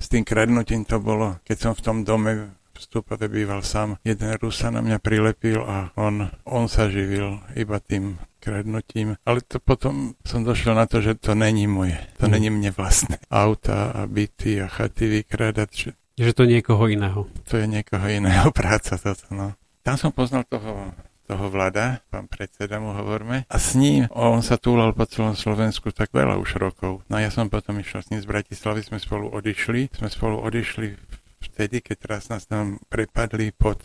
S 0.00 0.08
tým 0.08 0.24
kradnutím 0.24 0.88
to 0.88 0.96
bolo, 0.96 1.36
keď 1.44 1.56
som 1.60 1.72
v 1.76 1.84
tom 1.84 1.96
dome 2.08 2.56
vstupove 2.80 3.28
býval 3.28 3.60
sám. 3.60 4.00
Jeden 4.00 4.32
Rus 4.40 4.64
sa 4.64 4.72
na 4.72 4.80
mňa 4.80 4.96
prilepil 5.04 5.60
a 5.60 5.92
on, 6.00 6.32
on 6.48 6.64
sa 6.64 6.88
živil 6.88 7.36
iba 7.52 7.76
tým 7.76 8.16
kradnutím. 8.40 9.20
Ale 9.28 9.44
to 9.44 9.60
potom 9.60 10.16
som 10.24 10.40
došiel 10.40 10.72
na 10.72 10.88
to, 10.88 11.04
že 11.04 11.20
to 11.20 11.36
není 11.36 11.68
moje. 11.68 12.00
To 12.16 12.24
mm. 12.24 12.32
není 12.32 12.48
mne 12.48 12.72
vlastné. 12.72 13.20
Auta 13.28 13.92
a 13.92 14.08
byty 14.08 14.64
a 14.64 14.66
chaty 14.72 15.20
vykradať. 15.20 15.68
Že... 15.68 15.90
že 16.16 16.32
to 16.32 16.48
niekoho 16.48 16.88
iného. 16.88 17.28
To 17.52 17.60
je 17.60 17.68
niekoho 17.68 18.08
iného 18.08 18.48
práca 18.56 18.96
toto, 18.96 19.28
no. 19.28 19.52
Tam 19.84 20.00
som 20.00 20.08
poznal 20.12 20.48
toho 20.48 20.96
toho 21.30 21.46
vlada, 21.46 22.02
pán 22.10 22.26
predseda 22.26 22.82
mu 22.82 22.90
hovorme. 22.90 23.46
A 23.46 23.56
s 23.62 23.78
ním, 23.78 24.10
on 24.10 24.42
sa 24.42 24.58
túlal 24.58 24.90
po 24.90 25.06
celom 25.06 25.38
Slovensku 25.38 25.94
tak 25.94 26.10
veľa 26.10 26.34
už 26.42 26.58
rokov. 26.58 27.06
No 27.06 27.22
a 27.22 27.22
ja 27.22 27.30
som 27.30 27.46
potom 27.46 27.78
išiel 27.78 28.02
s 28.02 28.10
ním 28.10 28.18
z 28.18 28.26
Bratislavy, 28.26 28.82
sme 28.82 28.98
spolu 28.98 29.30
odišli. 29.30 29.94
Sme 29.94 30.10
spolu 30.10 30.42
odišli 30.42 30.98
vtedy, 31.38 31.86
keď 31.86 31.96
teraz 32.02 32.26
nás 32.34 32.50
tam 32.50 32.82
prepadli 32.90 33.54
pod 33.54 33.78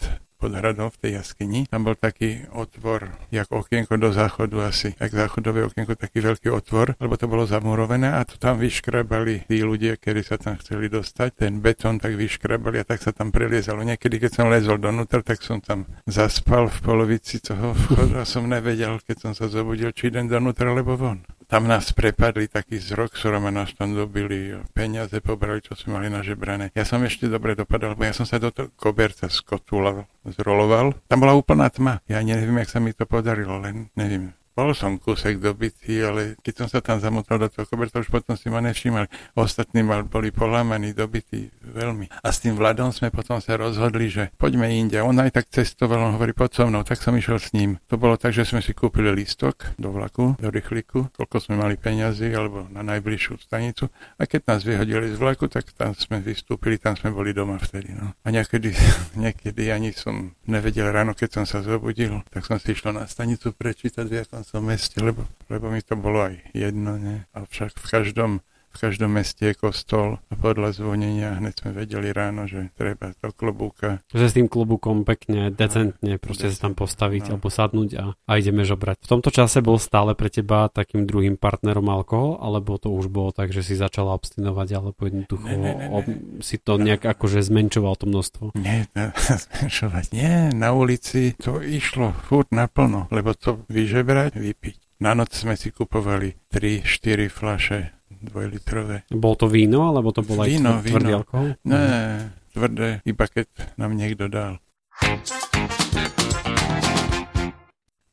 pod 0.46 0.54
hradom 0.54 0.94
v 0.94 1.02
tej 1.02 1.12
jaskyni. 1.18 1.66
Tam 1.66 1.82
bol 1.82 1.98
taký 1.98 2.46
otvor, 2.54 3.10
jak 3.34 3.50
okienko 3.50 3.98
do 3.98 4.14
záchodu 4.14 4.62
asi, 4.62 4.94
jak 4.94 5.10
záchodové 5.10 5.66
okienko, 5.66 5.98
taký 5.98 6.22
veľký 6.22 6.54
otvor, 6.54 6.94
lebo 7.02 7.18
to 7.18 7.26
bolo 7.26 7.50
zamurovené 7.50 8.14
a 8.14 8.22
to 8.30 8.38
tam 8.38 8.62
vyškrabali 8.62 9.50
tí 9.50 9.66
ľudia, 9.66 9.98
ktorí 9.98 10.22
sa 10.22 10.38
tam 10.38 10.62
chceli 10.62 10.86
dostať. 10.94 11.50
Ten 11.50 11.66
betón 11.66 11.98
tak 11.98 12.14
vyškrabali 12.14 12.78
a 12.78 12.86
tak 12.86 13.02
sa 13.02 13.10
tam 13.10 13.34
preliezalo. 13.34 13.82
Niekedy, 13.82 14.22
keď 14.22 14.32
som 14.38 14.54
lezol 14.54 14.78
donútra, 14.78 15.26
tak 15.26 15.42
som 15.42 15.58
tam 15.66 15.90
zaspal 16.06 16.70
v 16.70 16.78
polovici 16.86 17.42
toho 17.42 17.74
vchodu 17.74 18.22
a 18.22 18.26
som 18.30 18.46
nevedel, 18.46 19.02
keď 19.02 19.18
som 19.26 19.32
sa 19.34 19.50
zobudil, 19.50 19.90
či 19.98 20.14
idem 20.14 20.30
donútra, 20.30 20.70
alebo 20.70 20.94
von. 20.94 21.26
Tam 21.46 21.70
nás 21.70 21.94
prepadli 21.94 22.50
taký 22.50 22.82
zrok, 22.82 23.14
ktorom 23.14 23.50
nás 23.54 23.74
tam 23.78 23.94
dobili 23.94 24.58
peniaze, 24.74 25.22
pobrali, 25.22 25.62
čo 25.62 25.78
sme 25.78 26.02
mali 26.02 26.08
nažebrané. 26.10 26.74
Ja 26.74 26.86
som 26.86 27.02
ešte 27.06 27.30
dobre 27.30 27.54
dopadal, 27.54 27.94
lebo 27.94 28.06
ja 28.06 28.14
som 28.14 28.26
sa 28.26 28.42
do 28.42 28.50
toho 28.50 28.70
koberca 28.76 29.30
skotula 29.30 30.10
zroloval. 30.26 30.98
Tam 31.06 31.22
bola 31.22 31.38
úplná 31.38 31.70
tma. 31.70 32.02
Ja 32.10 32.22
neviem, 32.22 32.58
jak 32.62 32.70
sa 32.70 32.80
mi 32.82 32.92
to 32.94 33.06
podarilo, 33.06 33.62
len 33.62 33.94
neviem. 33.94 34.34
Bol 34.56 34.72
som 34.72 34.96
kúsek 34.96 35.44
dobitý, 35.44 36.00
ale 36.00 36.40
keď 36.40 36.64
som 36.64 36.68
sa 36.72 36.80
tam 36.80 37.04
zamotal 37.04 37.44
do 37.44 37.52
toho 37.52 37.68
koberta, 37.68 38.00
už 38.00 38.08
potom 38.08 38.40
si 38.40 38.48
ma 38.48 38.64
nevšímali. 38.64 39.36
Ostatní 39.36 39.84
mal, 39.84 40.08
boli 40.08 40.32
polámaní, 40.32 40.96
dobití 40.96 41.52
veľmi. 41.60 42.08
A 42.24 42.32
s 42.32 42.40
tým 42.40 42.56
Vladom 42.56 42.96
sme 42.96 43.12
potom 43.12 43.44
sa 43.44 43.60
rozhodli, 43.60 44.08
že 44.08 44.32
poďme 44.40 44.72
inde. 44.72 45.04
On 45.04 45.12
aj 45.12 45.36
tak 45.36 45.52
cestoval, 45.52 46.00
on 46.00 46.16
hovorí, 46.16 46.32
poď 46.32 46.52
so 46.56 46.64
mnou, 46.72 46.88
tak 46.88 47.04
som 47.04 47.12
išiel 47.20 47.36
s 47.36 47.52
ním. 47.52 47.84
To 47.92 48.00
bolo 48.00 48.16
tak, 48.16 48.32
že 48.32 48.48
sme 48.48 48.64
si 48.64 48.72
kúpili 48.72 49.12
lístok 49.12 49.76
do 49.76 49.92
vlaku, 49.92 50.40
do 50.40 50.48
rýchliku, 50.48 51.12
koľko 51.12 51.36
sme 51.44 51.60
mali 51.60 51.76
peňazí, 51.76 52.32
alebo 52.32 52.64
na 52.72 52.80
najbližšiu 52.80 53.44
stanicu. 53.44 53.92
A 54.16 54.24
keď 54.24 54.56
nás 54.56 54.64
vyhodili 54.64 55.12
z 55.12 55.20
vlaku, 55.20 55.52
tak 55.52 55.68
tam 55.76 55.92
sme 55.92 56.24
vystúpili, 56.24 56.80
tam 56.80 56.96
sme 56.96 57.12
boli 57.12 57.36
doma 57.36 57.60
vtedy. 57.60 57.92
No. 57.92 58.16
A 58.24 58.32
niekedy, 58.32 58.72
niekedy 59.20 59.68
ani 59.68 59.92
som 59.92 60.32
nevedel 60.48 60.96
ráno, 60.96 61.12
keď 61.12 61.44
som 61.44 61.44
sa 61.44 61.60
zobudil, 61.60 62.24
tak 62.32 62.48
som 62.48 62.56
si 62.56 62.72
išiel 62.72 62.96
na 62.96 63.04
stanicu 63.04 63.52
prečítať, 63.52 64.08
v 64.08 64.24
jakom 64.24 64.45
som 64.46 64.62
meste, 64.62 65.02
lebo, 65.02 65.26
lebo 65.50 65.74
mi 65.74 65.82
to 65.82 65.98
bolo 65.98 66.30
aj 66.30 66.38
jedno, 66.54 67.02
ne? 67.02 67.26
Avšak 67.34 67.82
v 67.82 67.90
každom 67.90 68.32
v 68.76 68.92
každom 68.92 69.16
meste 69.16 69.48
je 69.48 69.56
kostol 69.56 70.20
a 70.28 70.34
podľa 70.36 70.76
zvonenia 70.76 71.40
hneď 71.40 71.64
sme 71.64 71.72
vedeli 71.72 72.12
ráno, 72.12 72.44
že 72.44 72.76
treba 72.76 73.16
do 73.24 73.32
klobúka. 73.32 74.04
Že 74.12 74.26
s 74.28 74.36
tým 74.36 74.52
klobúkom 74.52 75.08
pekne, 75.08 75.48
decentne, 75.48 76.20
proste 76.20 76.52
sa 76.52 76.68
tam 76.68 76.76
postaviť 76.76 77.32
no. 77.32 77.40
alebo 77.40 77.48
sadnúť 77.48 77.90
a, 77.96 78.06
a 78.28 78.32
ideme 78.36 78.68
žobrať. 78.68 79.08
V 79.08 79.12
tomto 79.16 79.32
čase 79.32 79.64
bol 79.64 79.80
stále 79.80 80.12
pre 80.12 80.28
teba 80.28 80.68
takým 80.68 81.08
druhým 81.08 81.40
partnerom 81.40 81.88
alkohol, 81.88 82.36
alebo 82.44 82.76
to 82.76 82.92
už 82.92 83.08
bolo 83.08 83.32
tak, 83.32 83.56
že 83.56 83.64
si 83.64 83.80
začala 83.80 84.12
abstinovať, 84.12 84.68
alebo 84.76 85.00
jednoducho 85.08 85.48
ne, 85.48 85.56
ne, 85.56 85.72
ne, 85.72 85.74
ne. 85.80 85.88
Ob, 85.96 86.06
si 86.44 86.60
to 86.60 86.76
nejak 86.76 87.08
akože 87.08 87.40
zmenšoval 87.48 87.96
to 87.96 88.06
množstvo? 88.12 88.44
Nie, 88.60 88.92
ne, 88.92 89.16
zmenšovať 89.48 90.12
nie, 90.12 90.52
na 90.52 90.76
ulici 90.76 91.32
to 91.40 91.64
išlo 91.64 92.12
furt 92.28 92.52
naplno, 92.52 93.08
lebo 93.08 93.32
to 93.32 93.64
vyžebrať, 93.72 94.36
vypiť. 94.36 94.78
Na 94.96 95.12
noc 95.12 95.36
sme 95.36 95.60
si 95.60 95.76
kupovali 95.76 96.40
3-4 96.52 97.28
flaše 97.28 97.80
dvojlitrové. 98.26 99.06
Bol 99.14 99.34
to 99.38 99.46
víno, 99.46 99.88
alebo 99.88 100.10
to 100.10 100.26
bol 100.26 100.42
víno, 100.42 100.82
aj 100.82 100.90
tvrdý 100.90 101.12
víno. 101.14 101.20
alkohol? 101.22 101.48
Ne, 101.64 101.86
tvrdé, 102.52 103.06
iba 103.06 103.26
keď 103.30 103.48
nám 103.78 103.94
niekto 103.94 104.26
dal. 104.26 104.58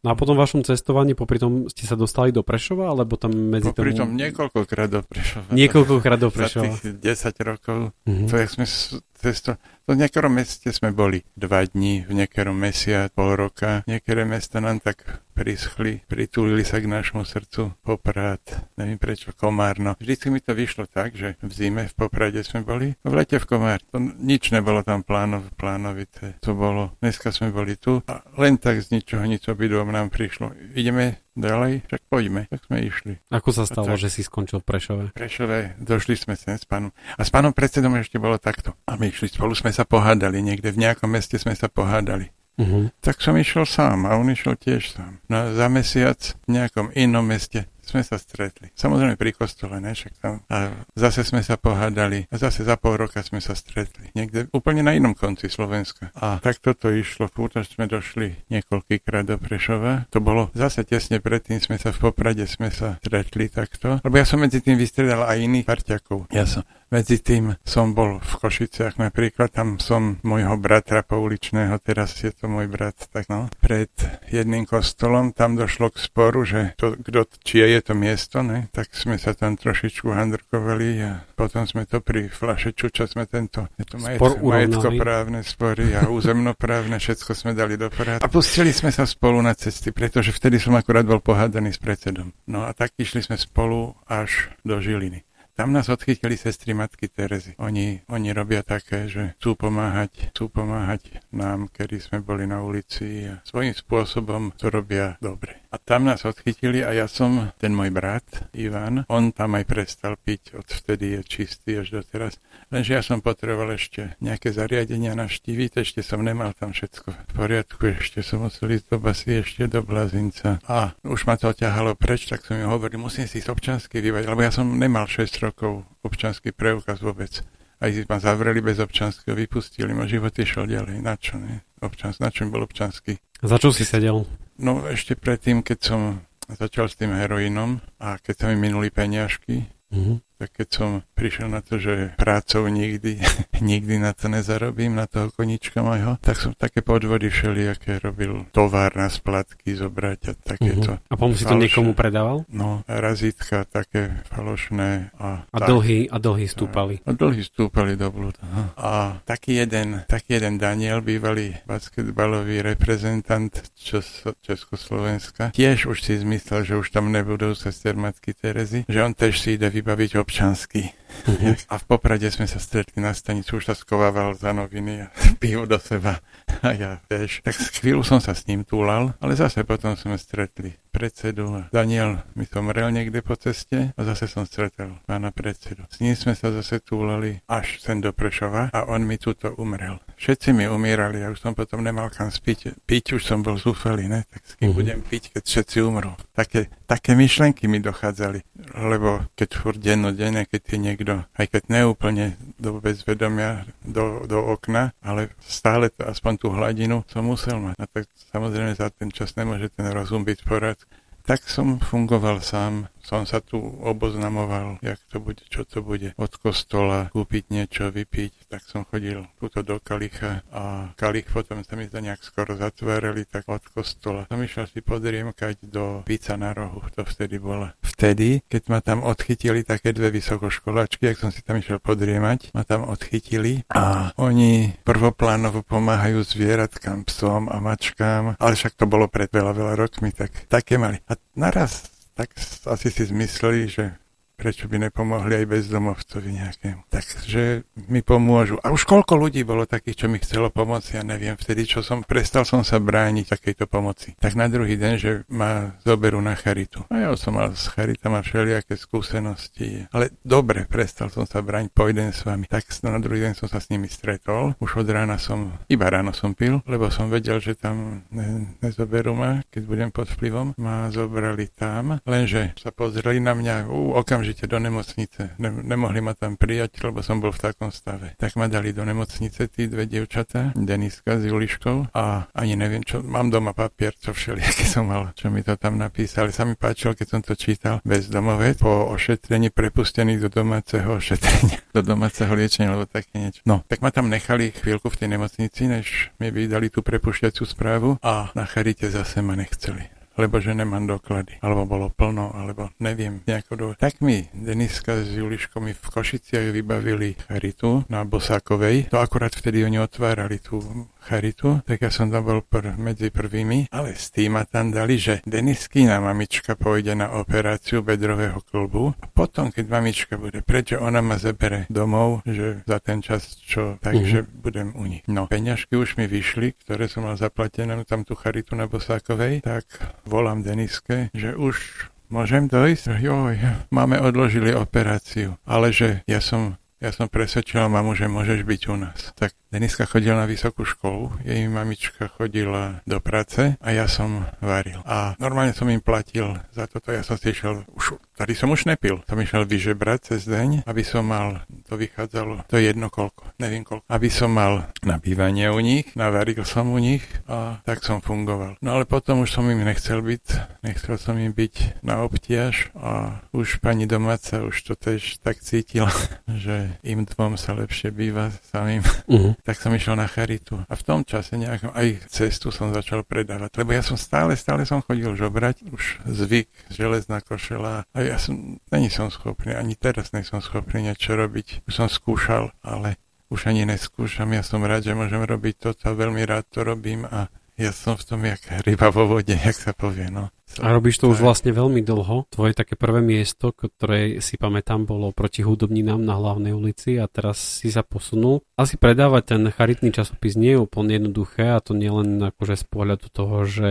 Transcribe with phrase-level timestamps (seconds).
[0.03, 3.71] No a potom vašom cestovaní, popri tom ste sa dostali do Prešova, alebo tam medzi
[3.71, 4.19] popri tom...
[4.19, 5.47] niekoľkokrát do Prešova.
[5.55, 6.75] Niekoľkokrát do Prešova.
[6.75, 7.79] Za tých 10 rokov.
[8.03, 8.27] Mm-hmm.
[8.27, 8.67] To, jak sme
[9.15, 9.51] cesto...
[9.83, 13.83] V niektorom meste sme boli dva dní, v niektorom mesiac, pol roka.
[13.91, 17.75] Niektoré mesta nám tak prischli, pritulili sa k nášmu srdcu.
[17.83, 18.39] Poprad,
[18.79, 19.99] neviem prečo, Komárno.
[19.99, 23.49] Vždycky mi to vyšlo tak, že v zime v Poprade sme boli, v lete v
[23.49, 23.83] Komár.
[23.91, 26.39] To nič nebolo tam plánov, plánovité.
[26.47, 30.53] To bolo, dneska sme boli tu a len tak z ničoho nič obidvom nám prišlo.
[30.77, 33.13] Ideme ďalej, však poďme, tak sme išli.
[33.33, 35.05] Ako sa stalo, tak, že si skončil v Prešove?
[35.17, 36.93] Prešove došli sme sem s pánom.
[37.17, 38.77] A s pánom predsedom ešte bolo takto.
[38.85, 42.31] A my išli spolu, sme sa pohádali, niekde v nejakom meste sme sa pohádali.
[42.61, 42.93] Uh-huh.
[43.01, 45.25] Tak som išiel sám a on išiel tiež sám.
[45.33, 48.71] No za mesiac v nejakom inom meste sme sa stretli.
[48.79, 49.93] Samozrejme pri kostole, ne?
[49.93, 50.41] Však tam.
[50.47, 52.31] A zase sme sa pohádali.
[52.31, 54.15] A zase za pol roka sme sa stretli.
[54.15, 56.15] Niekde úplne na inom konci Slovenska.
[56.15, 57.27] A tak toto išlo.
[57.27, 60.07] Fúta sme došli niekoľkýkrát do Prešova.
[60.15, 63.99] To bolo zase tesne predtým sme sa v Poprade sme sa stretli takto.
[64.07, 66.31] Lebo ja som medzi tým vystredal aj iných parťakov.
[66.31, 72.21] Ja som medzi tým som bol v Košiciach napríklad, tam som môjho bratra pouličného, teraz
[72.21, 73.89] je to môj brat, tak no, pred
[74.29, 78.93] jedným kostolom, tam došlo k sporu, že to, kdo, či je to miesto, ne, tak
[78.93, 83.89] sme sa tam trošičku handrkovali a potom sme to pri flaše čuča sme tento, je
[83.89, 88.21] to majetko, majetkoprávne spory a územnoprávne, všetko sme dali do poriadku.
[88.21, 92.37] A pustili sme sa spolu na cesty, pretože vtedy som akurát bol pohádaný s predsedom.
[92.45, 95.25] No a tak išli sme spolu až do Žiliny.
[95.63, 97.55] Tam nás odchytili sestry matky Terezy.
[97.63, 103.31] Oni, oni robia také, že chcú pomáhať, chcú pomáhať nám, kedy sme boli na ulici
[103.31, 105.62] a svojím spôsobom to robia dobre.
[105.73, 110.21] A tam nás odchytili a ja som, ten môj brat Ivan, on tam aj prestal
[110.21, 112.37] piť, odvtedy je čistý až doteraz.
[112.69, 117.89] Lenže ja som potreboval ešte nejaké zariadenia naštíviť, ešte som nemal tam všetko v poriadku,
[117.89, 120.61] ešte som musel ísť do basy, ešte do Blazinca.
[120.69, 124.45] A už ma to ťahalo preč, tak som mi hovoril, musím si občansky vyvať, lebo
[124.45, 127.41] ja som nemal 6 rokov občanský preukaz vôbec.
[127.81, 131.01] Aj ma zavreli bez občanského, vypustili ma, život išiel ďalej.
[131.01, 131.65] Na čo, ne?
[131.81, 133.19] Občans, na čom bol občanský?
[133.43, 134.23] Za čo si sedel?
[134.57, 136.01] No ešte predtým, keď som
[136.47, 141.47] začal s tým heroínom a keď sa mi minuli peniažky, mm-hmm tak keď som prišiel
[141.55, 143.23] na to, že prácou nikdy,
[143.63, 148.91] nikdy na to nezarobím, na toho konička mojho, tak som také podvody všelijaké robil, tovar
[148.99, 150.99] na splatky zobrať a takéto.
[150.99, 151.07] Uh-huh.
[151.07, 152.43] A potom si to niekomu predával?
[152.51, 155.15] No, razítka také falošné.
[155.15, 156.99] A, a, tak, dlhy, a dlhy stúpali.
[157.07, 158.43] A, a dlhy stúpali do blúda.
[158.75, 166.67] A taký jeden, taký jeden Daniel, bývalý basketbalový reprezentant Čes- Československa, tiež už si zmyslel,
[166.67, 170.97] že už tam nebudú sester matky Terezy, že on tiež si ide vybaviť občansky.
[171.29, 171.69] Mm-hmm.
[171.69, 175.13] A v Poprade sme sa stretli na stanici, už sa skovával za noviny a
[175.45, 176.25] pil do seba.
[176.65, 180.73] A ja vieš, tak chvíľu som sa s ním túlal, ale zase potom sme stretli
[180.93, 181.65] predsedu.
[181.73, 185.89] Daniel mi zomrel niekde po ceste a zase som stretol pána predsedu.
[185.89, 189.97] S ním sme sa zase túlali až sem do Prešova a on mi túto umrel.
[190.21, 192.85] Všetci mi umírali, ja už som potom nemal kam spiť.
[192.85, 194.23] Piť už som bol zúfalý, ne?
[194.29, 194.79] Tak s kým mm-hmm.
[194.79, 196.13] budem piť, keď všetci umrú.
[196.37, 198.45] Také, také myšlenky mi dochádzali,
[198.79, 204.95] lebo keď furt dennodenne, keď je niekto, aj keď neúplne do bezvedomia, do, do okna,
[205.03, 207.75] ale stále to, aspoň tú hladinu som musel mať.
[207.81, 210.82] A tak samozrejme za ten čas nemôže ten rozum byť v poriadku.
[211.23, 216.15] Tak som fungoval sám som sa tu oboznamoval, jak to bude, čo to bude.
[216.17, 221.75] Od kostola kúpiť niečo, vypiť, tak som chodil túto do Kalicha a Kalich potom sa
[221.75, 226.55] mi to nejak skoro zatvárali, tak od kostola som išiel si podriemkať do pizza na
[226.55, 227.75] rohu, to vtedy bola.
[227.83, 232.67] Vtedy, keď ma tam odchytili také dve vysokoškolačky, ak som si tam išiel podriemať, ma
[232.67, 239.31] tam odchytili a oni prvoplánovo pomáhajú zvieratkám, psom a mačkám, ale však to bolo pred
[239.31, 240.99] veľa, veľa rokmi, tak také mali.
[241.07, 242.31] A naraz tak
[242.67, 243.95] asi si zmysleli, že
[244.43, 246.91] prečo by nepomohli aj bezdomovcovi nejakému.
[246.91, 248.59] Takže mi pomôžu.
[248.59, 251.39] A už koľko ľudí bolo takých, čo mi chcelo pomôcť, ja neviem.
[251.39, 254.19] Vtedy, čo som, prestal som sa brániť takejto pomoci.
[254.19, 256.83] Tak na druhý deň, že ma zoberú na charitu.
[256.91, 259.87] A ja som mal s charitama všelijaké skúsenosti.
[259.95, 262.51] Ale dobre, prestal som sa brániť, pôjdem s vami.
[262.51, 264.59] Tak na druhý deň som sa s nimi stretol.
[264.59, 269.15] Už od rána som, iba ráno som pil, lebo som vedel, že tam ne, nezoberú
[269.15, 270.59] ma, keď budem pod vplyvom.
[270.59, 275.31] Ma zobrali tam, lenže sa pozreli na mňa, ú, okamžite okamžite do nemocnice.
[275.39, 278.17] Ne, nemohli ma tam prijať, lebo som bol v takom stave.
[278.17, 283.05] Tak ma dali do nemocnice tí dve dievčatá, Deniska s Juliškou a ani neviem čo,
[283.05, 286.33] mám doma papier, čo všelijaké som mal, čo mi to tam napísali.
[286.33, 291.85] Sa mi páčilo, keď som to čítal bezdomovec po ošetrení prepustený do domáceho ošetrenia, do
[291.85, 293.45] domáceho liečenia, alebo také niečo.
[293.45, 298.01] No, tak ma tam nechali chvíľku v tej nemocnici, než mi vydali tú prepušťaciu správu
[298.01, 303.25] a na charite zase ma nechceli lebo že nemám doklady, alebo bolo plno, alebo neviem,
[303.25, 303.67] nejako do...
[303.79, 308.93] Tak mi Deniska s Juliškom v Košiciach vybavili charitu na Bosákovej.
[308.93, 310.61] To akurát vtedy oni otvárali tú
[311.03, 314.97] charitu, tak ja som tam bol pr- medzi prvými, ale s tým ma tam dali,
[314.97, 321.03] že Deniskina mamička pôjde na operáciu bedrového klubu a potom, keď mamička bude prečo ona
[321.03, 324.41] ma zabere domov, že za ten čas, čo, takže uh-huh.
[324.41, 325.03] budem u nich.
[325.11, 329.67] No, peňažky už mi vyšli, ktoré som mal zaplatené tam tú charitu na Bosákovej, tak
[330.07, 333.03] volám Deniske, že už môžem dojsť?
[333.03, 333.37] Joj,
[333.75, 338.77] máme odložili operáciu, ale že ja som ja som presvedčila mamu, že môžeš byť u
[338.77, 339.15] nás.
[339.15, 344.81] Tak Deniska chodila na vysokú školu, jej mamička chodila do práce a ja som varil.
[344.89, 348.65] A normálne som im platil za toto, ja som si išiel, už, tady som už
[348.65, 353.29] nepil, som išiel vyžebrať cez deň, aby som mal, to vychádzalo, to je jedno koľko,
[353.37, 357.85] neviem koľko, aby som mal na bývanie u nich, navaril som u nich a tak
[357.85, 358.57] som fungoval.
[358.65, 360.25] No ale potom už som im nechcel byť,
[360.65, 365.93] nechcel som im byť na obtiaž a už pani domáca už to tež tak cítila,
[366.49, 368.81] že im dvom sa lepšie býva samým.
[369.13, 370.63] Uh-huh tak som išiel na charitu.
[370.71, 373.59] A v tom čase nejakom aj cestu som začal predávať.
[373.59, 377.83] Lebo ja som stále, stále som chodil žobrať, už zvyk, železná košela.
[377.91, 381.67] A ja som, není som schopný, ani teraz nie som schopný niečo robiť.
[381.67, 382.97] Už som skúšal, ale
[383.33, 384.31] už ani neskúšam.
[384.31, 388.05] Ja som rád, že môžem robiť toto veľmi rád to robím a ja som v
[388.05, 390.33] tom jak ryba vo vode, jak sa povie, no.
[390.61, 392.29] A robíš to už vlastne veľmi dlho.
[392.29, 397.41] Tvoje také prvé miesto, ktoré si pamätám, bolo proti hudobninám na hlavnej ulici a teraz
[397.41, 398.45] si sa posunul.
[398.61, 403.07] Asi predávať ten charitný časopis nie je úplne jednoduché a to nielen akože z pohľadu
[403.09, 403.69] toho, že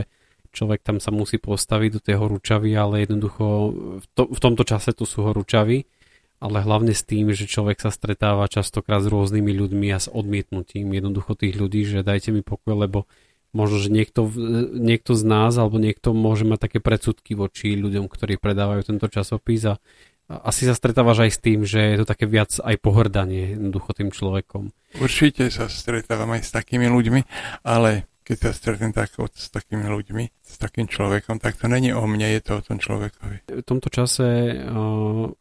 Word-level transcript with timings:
človek 0.49 0.81
tam 0.81 0.97
sa 0.97 1.13
musí 1.13 1.37
postaviť 1.37 1.89
do 1.93 2.01
tej 2.01 2.15
horúčavy, 2.17 2.73
ale 2.73 3.05
jednoducho 3.05 3.45
v, 4.01 4.05
to, 4.17 4.23
v 4.31 4.39
tomto 4.41 4.63
čase 4.65 4.95
to 4.97 5.05
sú 5.05 5.27
horúčavy 5.27 5.85
ale 6.41 6.65
hlavne 6.65 6.89
s 6.97 7.05
tým, 7.05 7.29
že 7.37 7.45
človek 7.45 7.77
sa 7.77 7.93
stretáva 7.93 8.49
častokrát 8.49 9.05
s 9.05 9.13
rôznymi 9.13 9.53
ľuďmi 9.61 9.87
a 9.93 10.01
s 10.01 10.09
odmietnutím 10.09 10.89
jednoducho 10.89 11.37
tých 11.37 11.53
ľudí, 11.53 11.85
že 11.85 12.01
dajte 12.01 12.33
mi 12.33 12.41
pokoj, 12.41 12.73
lebo 12.73 13.05
možno, 13.51 13.77
že 13.79 13.89
niekto, 13.91 14.27
niekto 14.75 15.15
z 15.15 15.23
nás 15.27 15.55
alebo 15.59 15.79
niekto 15.79 16.15
môže 16.15 16.47
mať 16.47 16.59
také 16.71 16.79
predsudky 16.79 17.35
voči 17.35 17.75
ľuďom, 17.75 18.07
ktorí 18.07 18.39
predávajú 18.39 18.87
tento 18.87 19.07
časopis 19.11 19.63
a 19.67 19.75
asi 20.31 20.63
sa 20.63 20.71
stretávaš 20.71 21.27
aj 21.27 21.31
s 21.35 21.39
tým, 21.43 21.59
že 21.67 21.79
je 21.79 21.97
to 21.99 22.07
také 22.07 22.23
viac 22.23 22.55
aj 22.55 22.79
pohrdanie 22.79 23.59
jednoducho 23.59 23.91
tým 23.91 24.15
človekom. 24.15 24.71
Určite 25.03 25.51
sa 25.51 25.67
stretávam 25.67 26.31
aj 26.35 26.47
s 26.47 26.51
takými 26.55 26.87
ľuďmi, 26.87 27.21
ale 27.67 28.10
keď 28.21 28.37
sa 28.37 28.51
stretnem 28.53 28.93
tak 28.93 29.17
s 29.17 29.47
takými 29.49 29.85
ľuďmi, 29.89 30.23
s 30.41 30.55
takým 30.61 30.85
človekom, 30.85 31.41
tak 31.41 31.57
to 31.57 31.65
není 31.65 31.89
o 31.95 32.03
mne, 32.05 32.27
je 32.37 32.41
to 32.43 32.59
o 32.59 32.65
tom 32.65 32.77
človekovi. 32.77 33.49
V 33.49 33.65
tomto 33.65 33.89
čase, 33.89 34.55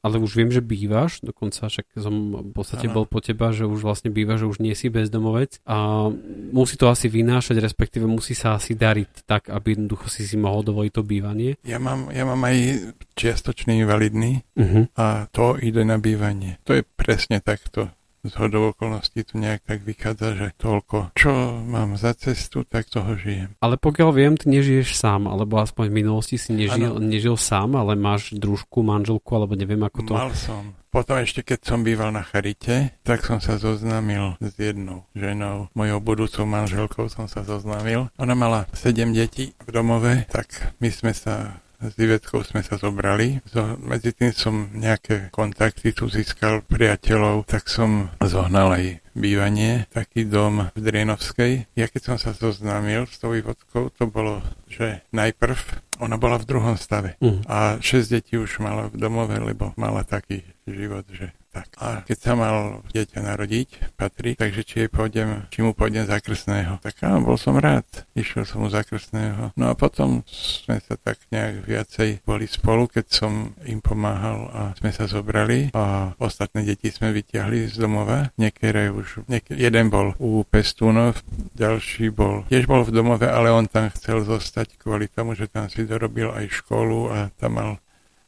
ale 0.01 0.15
už 0.17 0.33
viem, 0.33 0.49
že 0.49 0.65
bývaš, 0.65 1.21
dokonca 1.21 1.69
však 1.69 1.87
som 2.01 2.15
v 2.41 2.53
podstate 2.57 2.89
ano. 2.89 3.03
bol 3.03 3.05
po 3.05 3.21
teba, 3.21 3.53
že 3.53 3.69
už 3.69 3.85
vlastne 3.85 4.09
bývaš, 4.09 4.47
že 4.47 4.51
už 4.51 4.59
nie 4.65 4.73
si 4.73 4.89
bezdomovec 4.89 5.61
a 5.69 6.09
musí 6.51 6.81
to 6.81 6.89
asi 6.89 7.13
vynášať, 7.13 7.61
respektíve 7.61 8.09
musí 8.09 8.33
sa 8.33 8.57
asi 8.57 8.73
dariť 8.73 9.29
tak, 9.29 9.53
aby 9.53 9.77
jednoducho 9.77 10.09
si 10.09 10.25
si 10.25 10.41
mohol 10.41 10.65
dovoliť 10.65 10.93
to 10.95 11.03
bývanie. 11.05 11.51
Ja 11.67 11.77
mám, 11.77 12.09
ja 12.09 12.25
mám 12.25 12.41
aj 12.47 12.91
čiastočný 13.15 13.85
invalidný 13.85 14.41
uh-huh. 14.57 14.89
a 14.97 15.29
to 15.29 15.61
ide 15.61 15.85
na 15.85 16.01
bývanie. 16.01 16.57
To 16.65 16.73
je 16.73 16.83
presne 16.83 17.45
takto 17.45 17.93
z 18.21 18.33
hodou 18.37 18.71
okolností 18.77 19.25
tu 19.25 19.41
nejak 19.41 19.65
tak 19.65 19.81
vychádza, 19.81 20.29
že 20.37 20.47
toľko, 20.61 21.17
čo 21.17 21.33
mám 21.65 21.97
za 21.97 22.13
cestu, 22.13 22.69
tak 22.69 22.89
toho 22.93 23.17
žijem. 23.17 23.57
Ale 23.65 23.81
pokiaľ 23.81 24.11
viem, 24.13 24.35
ty 24.37 24.53
nežiješ 24.53 24.93
sám, 24.93 25.25
alebo 25.25 25.57
aspoň 25.61 25.89
v 25.89 25.95
minulosti 26.05 26.37
si 26.37 26.53
nežil, 26.53 27.01
nežil 27.01 27.37
sám, 27.41 27.81
ale 27.81 27.97
máš 27.97 28.37
družku, 28.37 28.85
manželku, 28.85 29.31
alebo 29.33 29.57
neviem 29.57 29.81
ako 29.81 29.99
to... 30.05 30.13
Mal 30.13 30.33
som. 30.37 30.77
Potom 30.91 31.23
ešte 31.23 31.47
keď 31.47 31.59
som 31.63 31.87
býval 31.87 32.11
na 32.11 32.27
Charite, 32.27 32.99
tak 33.07 33.23
som 33.23 33.39
sa 33.39 33.55
zoznámil 33.63 34.35
s 34.43 34.59
jednou 34.59 35.07
ženou, 35.15 35.71
mojou 35.71 36.03
budúcou 36.03 36.43
manželkou 36.51 37.07
som 37.07 37.31
sa 37.31 37.47
zoznámil. 37.47 38.11
Ona 38.19 38.35
mala 38.35 38.67
sedem 38.75 39.15
detí 39.15 39.55
v 39.63 39.71
domove, 39.71 40.27
tak 40.35 40.75
my 40.83 40.91
sme 40.91 41.15
sa 41.15 41.63
s 41.81 41.97
Ivetkou 41.97 42.45
sme 42.45 42.61
sa 42.61 42.77
zobrali. 42.77 43.41
So, 43.49 43.81
medzi 43.81 44.13
tým 44.13 44.37
som 44.37 44.69
nejaké 44.77 45.33
kontakty 45.33 45.97
tu 45.97 46.13
získal 46.13 46.61
priateľov, 46.69 47.49
tak 47.49 47.73
som 47.73 48.13
zohnal 48.21 48.77
aj 48.77 49.01
bývanie, 49.17 49.89
taký 49.91 50.29
dom 50.29 50.71
v 50.77 50.79
Drienovskej. 50.79 51.53
Ja 51.75 51.89
keď 51.89 52.03
som 52.05 52.17
sa 52.21 52.37
zoznámil 52.37 53.09
s 53.09 53.19
tou 53.19 53.33
Ivotkou, 53.35 53.91
to 53.91 54.05
bolo, 54.07 54.45
že 54.71 55.03
najprv 55.11 55.59
ona 56.01 56.17
bola 56.17 56.41
v 56.41 56.49
druhom 56.49 56.77
stave 56.81 57.21
uh. 57.21 57.41
a 57.45 57.59
šesť 57.77 58.09
detí 58.09 58.35
už 58.41 58.63
mala 58.65 58.89
v 58.89 58.97
domove, 58.97 59.37
lebo 59.37 59.77
mala 59.77 60.07
taký 60.07 60.45
život, 60.65 61.05
že 61.13 61.33
Tak. 61.51 61.67
A 61.83 62.07
keď 62.07 62.19
sa 62.23 62.33
mal 62.39 62.87
dieťa 62.95 63.27
narodiť, 63.27 63.99
Patrik, 63.99 64.39
takže 64.39 64.63
či, 64.63 64.87
jej 64.87 64.91
pôjdem, 64.91 65.51
či 65.51 65.67
mu 65.67 65.75
pôjdem 65.75 66.07
za 66.07 66.23
krstného. 66.23 66.79
Tak 66.79 67.03
áno, 67.03 67.27
bol 67.27 67.35
som 67.35 67.59
rád. 67.59 67.83
Išiel 68.15 68.47
som 68.47 68.63
mu 68.63 68.71
za 68.71 68.87
krstného. 68.87 69.51
No 69.59 69.65
a 69.67 69.75
potom 69.75 70.23
sme 70.31 70.79
sa 70.79 70.95
tak 70.95 71.19
nejak 71.35 71.67
viacej 71.67 72.23
boli 72.23 72.47
spolu, 72.47 72.87
keď 72.87 73.07
som 73.11 73.33
im 73.67 73.83
pomáhal 73.83 74.47
a 74.55 74.63
sme 74.79 74.95
sa 74.95 75.11
zobrali 75.11 75.75
a 75.75 76.15
ostatné 76.23 76.63
deti 76.63 76.95
sme 76.95 77.11
vyťahli 77.11 77.67
z 77.67 77.83
domova. 77.83 78.31
Niektoré 78.39 78.95
už, 78.95 79.27
niek- 79.27 79.51
jeden 79.51 79.91
bol 79.91 80.15
u 80.23 80.47
Pestúnov, 80.47 81.19
ďalší 81.59 82.15
bol, 82.15 82.47
tiež 82.47 82.71
bol 82.71 82.87
v 82.87 82.95
domove, 82.95 83.27
ale 83.27 83.51
on 83.51 83.67
tam 83.67 83.91
chcel 83.91 84.23
zostať 84.23 84.79
kvôli 84.79 85.11
tomu, 85.11 85.35
že 85.35 85.51
tam 85.51 85.67
si 85.67 85.83
dorobil 85.83 86.31
aj 86.31 86.47
školu 86.63 87.11
a 87.11 87.35
tam 87.35 87.59
mal 87.59 87.71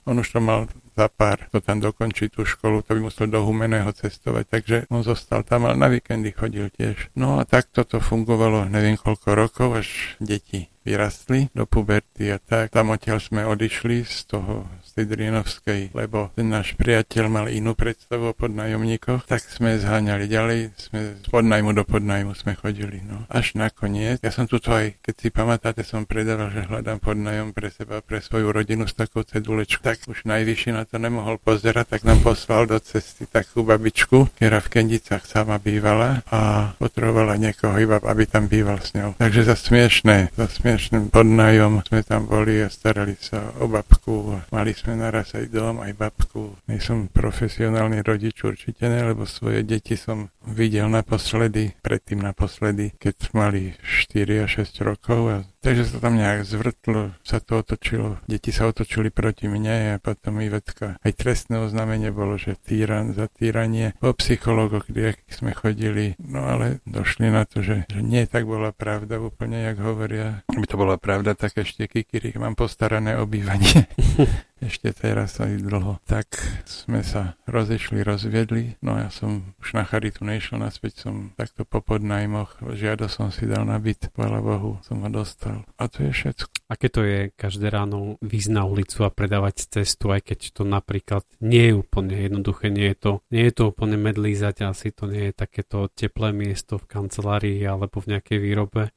on 0.02 0.18
už 0.18 0.34
to 0.34 0.40
mal 0.42 0.66
za 0.92 1.06
pár, 1.08 1.48
to 1.52 1.60
tam 1.60 1.80
dokončí 1.80 2.28
tú 2.28 2.44
školu, 2.44 2.84
to 2.84 2.96
by 2.96 3.00
musel 3.08 3.28
do 3.28 3.44
Humeného 3.44 3.92
cestovať, 3.92 4.44
takže 4.48 4.76
on 4.92 5.04
zostal 5.04 5.44
tam, 5.44 5.68
ale 5.68 5.76
na 5.76 5.88
víkendy 5.88 6.32
chodil 6.32 6.68
tiež. 6.72 7.12
No 7.16 7.40
a 7.40 7.48
takto 7.48 7.84
to 7.84 8.00
fungovalo 8.00 8.68
neviem 8.68 8.96
koľko 8.96 9.28
rokov, 9.36 9.68
až 9.84 9.88
deti 10.20 10.71
vyrastli 10.82 11.48
do 11.54 11.64
puberty 11.64 12.30
a 12.34 12.38
tak. 12.38 12.74
Tam 12.74 12.92
odtiaľ 12.92 13.18
sme 13.22 13.46
odišli 13.46 14.04
z 14.04 14.18
toho 14.28 14.66
tej 14.92 15.08
Drienovskej, 15.08 15.96
lebo 15.96 16.28
ten 16.36 16.52
náš 16.52 16.76
priateľ 16.76 17.24
mal 17.32 17.46
inú 17.48 17.72
predstavu 17.72 18.32
o 18.32 18.36
podnajomníkoch, 18.36 19.24
tak 19.24 19.40
sme 19.40 19.80
zháňali 19.80 20.28
ďalej, 20.28 20.58
sme 20.76 20.98
z 21.24 21.28
podnajmu 21.32 21.72
do 21.72 21.84
podnajmu 21.88 22.36
sme 22.36 22.52
chodili. 22.52 23.00
No. 23.00 23.24
Až 23.32 23.56
nakoniec, 23.56 24.20
ja 24.20 24.28
som 24.28 24.44
tu 24.44 24.60
aj, 24.60 25.00
keď 25.00 25.14
si 25.16 25.28
pamatáte, 25.32 25.82
som 25.82 26.04
predával, 26.04 26.52
že 26.52 26.68
hľadám 26.68 27.00
podnajom 27.00 27.56
pre 27.56 27.72
seba, 27.72 28.04
pre 28.04 28.20
svoju 28.20 28.52
rodinu 28.52 28.84
s 28.84 28.92
takou 28.92 29.24
cedulečkou, 29.24 29.80
tak 29.80 30.04
už 30.04 30.28
najvyšší 30.28 30.76
na 30.76 30.84
to 30.84 31.00
nemohol 31.00 31.40
pozerať, 31.40 31.98
tak 31.98 32.02
nám 32.04 32.20
poslal 32.20 32.68
do 32.68 32.76
cesty 32.76 33.24
takú 33.24 33.64
babičku, 33.64 34.28
ktorá 34.36 34.60
v 34.60 34.72
Kendicách 34.76 35.24
sama 35.24 35.56
bývala 35.56 36.20
a 36.28 36.72
potrebovala 36.76 37.40
niekoho 37.40 37.74
iba, 37.80 37.96
aby 37.96 38.28
tam 38.28 38.44
býval 38.44 38.78
s 38.84 38.92
ňou. 38.92 39.16
Takže 39.16 39.48
za 39.48 39.56
smiešné, 39.56 40.36
za 40.36 40.46
smiešný 40.72 41.12
podnajom 41.12 41.84
sme 41.84 42.00
tam 42.00 42.24
boli 42.24 42.64
a 42.64 42.72
starali 42.72 43.12
sa 43.20 43.52
o 43.60 43.68
babku, 43.68 44.40
mali 44.48 44.72
sme 44.72 44.96
naraz 44.96 45.36
aj 45.36 45.52
dom, 45.52 45.84
aj 45.84 45.92
babku. 45.92 46.56
Nie 46.64 46.80
som 46.80 47.12
profesionálny 47.12 48.00
rodič 48.00 48.40
určite 48.40 48.88
ne, 48.88 49.04
lebo 49.12 49.28
svoje 49.28 49.68
deti 49.68 50.00
som 50.00 50.32
videl 50.48 50.88
naposledy, 50.88 51.76
predtým 51.84 52.24
naposledy, 52.24 52.96
keď 52.96 53.36
mali 53.36 53.76
4 53.84 54.24
a 54.40 54.46
6 54.48 54.88
rokov 54.88 55.20
a 55.28 55.36
Takže 55.62 55.94
sa 55.94 56.02
tam 56.02 56.18
nejak 56.18 56.42
zvrtlo, 56.42 57.14
sa 57.22 57.38
to 57.38 57.62
otočilo, 57.62 58.18
deti 58.26 58.50
sa 58.50 58.66
otočili 58.66 59.14
proti 59.14 59.46
mne 59.46 59.94
a 59.94 60.02
potom 60.02 60.42
Ivetka. 60.42 60.98
Aj 60.98 61.12
trestné 61.14 61.62
oznámenie 61.62 62.10
bolo, 62.10 62.34
že 62.34 62.58
týran 62.58 63.14
za 63.14 63.30
týranie. 63.30 63.94
Po 64.02 64.10
psychologoch, 64.10 64.90
kde 64.90 65.14
sme 65.30 65.54
chodili, 65.54 66.18
no 66.18 66.50
ale 66.50 66.82
došli 66.82 67.30
na 67.30 67.46
to, 67.46 67.62
že, 67.62 67.86
že 67.86 68.02
nie 68.02 68.26
tak 68.26 68.42
bola 68.42 68.74
pravda 68.74 69.22
úplne, 69.22 69.62
jak 69.62 69.78
hovoria. 69.78 70.42
Aby 70.50 70.66
to 70.66 70.74
bola 70.74 70.98
pravda, 70.98 71.38
tak 71.38 71.54
ešte 71.54 71.86
Kikiri, 71.86 72.34
mám 72.42 72.58
postarané 72.58 73.14
obývanie. 73.14 73.86
ešte 74.62 74.94
teraz 74.94 75.42
aj 75.42 75.58
dlho. 75.58 75.98
Tak 76.06 76.38
sme 76.64 77.02
sa 77.02 77.34
rozešli, 77.50 78.00
rozviedli, 78.06 78.78
no 78.80 78.94
ja 78.94 79.10
som 79.10 79.54
už 79.58 79.74
na 79.74 79.82
charitu 79.82 80.22
nešiel 80.22 80.62
naspäť, 80.62 81.04
som 81.08 81.34
takto 81.34 81.66
po 81.66 81.82
podnajmoch, 81.82 82.62
žiada 82.78 83.10
som 83.10 83.34
si 83.34 83.50
dal 83.50 83.66
na 83.66 83.76
byt, 83.82 84.14
chvála 84.14 84.38
Bohu, 84.38 84.78
som 84.86 85.02
ho 85.02 85.10
dostal. 85.10 85.66
A 85.76 85.90
to 85.90 86.06
je 86.06 86.14
všetko. 86.14 86.48
Aké 86.70 86.88
to 86.88 87.02
je 87.04 87.34
každé 87.34 87.68
ráno 87.68 88.16
výjsť 88.22 88.50
na 88.54 88.62
ulicu 88.64 89.02
a 89.04 89.12
predávať 89.12 89.68
cestu, 89.68 90.14
aj 90.14 90.24
keď 90.32 90.38
to 90.56 90.62
napríklad 90.62 91.26
nie 91.42 91.68
je 91.68 91.74
úplne 91.76 92.16
jednoduché, 92.16 92.70
nie 92.70 92.94
je 92.94 92.96
to, 92.96 93.12
nie 93.28 93.44
je 93.50 93.54
to 93.54 93.62
úplne 93.74 93.98
medlízať, 93.98 94.64
asi 94.64 94.94
to 94.94 95.10
nie 95.10 95.30
je 95.30 95.34
takéto 95.36 95.90
teplé 95.92 96.32
miesto 96.32 96.78
v 96.78 96.88
kancelárii 96.88 97.60
alebo 97.66 98.00
v 98.00 98.16
nejakej 98.16 98.38
výrobe? 98.40 98.94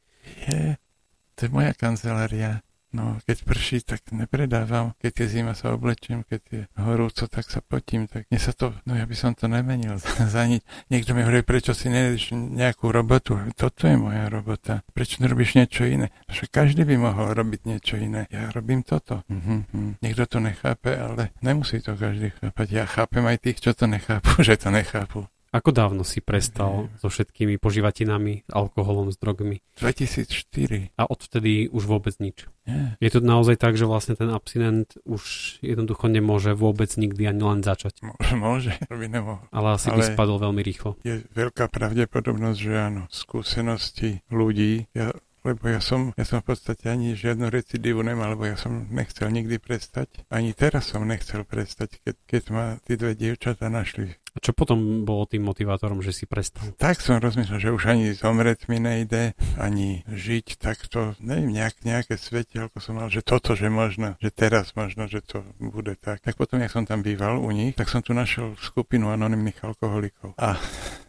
Je, 0.47 0.79
to 1.35 1.39
je 1.45 1.49
moja 1.51 1.73
kancelária. 1.75 2.63
No, 2.93 3.19
keď 3.27 3.37
prší, 3.43 3.77
tak 3.83 4.05
nepredávam. 4.13 4.95
Keď 5.01 5.13
je 5.23 5.27
zima, 5.27 5.53
sa 5.57 5.73
oblečím. 5.75 6.23
Keď 6.23 6.41
je 6.51 6.61
horúco, 6.79 7.27
tak 7.27 7.47
sa 7.49 7.59
potím. 7.59 8.07
Tak 8.07 8.29
mne 8.31 8.39
sa 8.39 8.53
to, 8.55 8.71
no 8.87 8.95
ja 8.95 9.03
by 9.03 9.15
som 9.17 9.31
to 9.35 9.51
nemenil 9.51 9.99
za 10.35 10.43
nič. 10.47 10.63
Niekto 10.87 11.11
mi 11.11 11.25
hovorí, 11.25 11.43
prečo 11.43 11.75
si 11.75 11.91
nejdeš 11.91 12.31
nejakú 12.35 12.93
robotu. 12.93 13.35
Toto 13.59 13.89
je 13.89 13.99
moja 13.99 14.31
robota. 14.31 14.85
Prečo 14.95 15.19
nerobíš 15.19 15.59
niečo 15.59 15.83
iné? 15.83 16.13
Že 16.31 16.47
každý 16.47 16.87
by 16.87 16.95
mohol 16.95 17.35
robiť 17.35 17.61
niečo 17.67 17.99
iné. 17.99 18.31
Ja 18.31 18.47
robím 18.55 18.85
toto. 18.85 19.27
Mm-hmm. 19.27 19.99
Niekto 19.99 20.23
to 20.29 20.37
nechápe, 20.39 20.95
ale 20.95 21.35
nemusí 21.43 21.83
to 21.83 21.99
každý 21.99 22.31
chápať. 22.39 22.67
Ja 22.71 22.83
chápem 22.87 23.27
aj 23.27 23.43
tých, 23.43 23.59
čo 23.59 23.71
to 23.75 23.91
nechápu, 23.91 24.39
že 24.47 24.55
to 24.55 24.71
nechápu. 24.71 25.27
Ako 25.55 25.71
dávno 25.71 26.03
si 26.03 26.19
prestal 26.19 26.91
so 26.99 27.07
všetkými 27.07 27.55
požívatinami, 27.63 28.43
alkoholom, 28.51 29.07
s 29.07 29.15
drogmi? 29.15 29.63
2004. 29.79 30.91
A 30.99 31.07
odvtedy 31.07 31.71
už 31.71 31.87
vôbec 31.87 32.11
nič? 32.19 32.43
Nie. 32.67 32.99
Je 32.99 33.07
to 33.07 33.23
naozaj 33.23 33.55
tak, 33.55 33.79
že 33.79 33.87
vlastne 33.87 34.19
ten 34.19 34.27
abstinent 34.35 34.99
už 35.07 35.55
jednoducho 35.63 36.11
nemôže 36.11 36.51
vôbec 36.51 36.91
nikdy 36.99 37.31
ani 37.31 37.39
len 37.39 37.61
začať? 37.63 38.03
Môže, 38.03 38.35
môže, 38.35 38.71
by 38.91 39.07
nemohol. 39.07 39.47
Ale 39.55 39.79
asi 39.79 39.87
Ale 39.87 40.03
by 40.03 40.03
spadol 40.11 40.43
veľmi 40.43 40.59
rýchlo. 40.59 40.99
Je 41.07 41.23
veľká 41.31 41.71
pravdepodobnosť, 41.71 42.59
že 42.59 42.73
áno. 42.75 43.07
Skúsenosti 43.07 44.19
ľudí, 44.27 44.91
ja 44.91 45.15
lebo 45.45 45.69
ja 45.69 45.77
som, 45.77 46.09
ja 46.17 46.25
som 46.25 46.41
v 46.41 46.51
podstate 46.51 46.89
ani 46.89 47.13
žiadnu 47.13 47.53
recidívu 47.53 48.01
nemal, 48.01 48.33
lebo 48.33 48.49
ja 48.49 48.57
som 48.57 48.89
nechcel 48.89 49.29
nikdy 49.29 49.61
prestať. 49.61 50.25
Ani 50.33 50.57
teraz 50.57 50.89
som 50.89 51.05
nechcel 51.05 51.45
prestať, 51.45 52.01
keď, 52.01 52.15
keď 52.25 52.43
ma 52.49 52.65
tí 52.81 52.97
dve 52.97 53.13
dievčatá 53.13 53.69
našli 53.69 54.17
a 54.35 54.43
čo 54.43 54.51
potom 54.51 55.07
bolo 55.07 55.23
tým 55.23 55.47
motivátorom, 55.47 56.03
že 56.03 56.11
si 56.11 56.27
prestal? 56.27 56.75
Tak 56.75 56.99
som 56.99 57.23
rozmýšľal, 57.23 57.59
že 57.63 57.71
už 57.71 57.83
ani 57.87 58.11
zomrieť 58.11 58.67
mi 58.67 58.83
nejde, 58.83 59.31
ani 59.55 60.03
žiť 60.11 60.59
takto, 60.59 61.15
neviem, 61.23 61.55
nejak, 61.55 61.87
nejaké 61.87 62.19
svetielko 62.19 62.83
som 62.83 62.99
mal, 62.99 63.07
že 63.07 63.23
toto, 63.23 63.55
že 63.55 63.71
možno, 63.71 64.19
že 64.19 64.35
teraz 64.35 64.75
možno, 64.75 65.07
že 65.07 65.23
to 65.23 65.47
bude 65.55 65.95
tak. 66.03 66.19
Tak 66.19 66.35
potom, 66.35 66.59
jak 66.59 66.75
som 66.75 66.83
tam 66.83 66.99
býval 66.99 67.39
u 67.39 67.47
nich, 67.55 67.79
tak 67.79 67.87
som 67.87 68.03
tu 68.03 68.11
našiel 68.11 68.59
skupinu 68.59 69.07
anonimných 69.07 69.63
alkoholikov. 69.63 70.35
A 70.35 70.59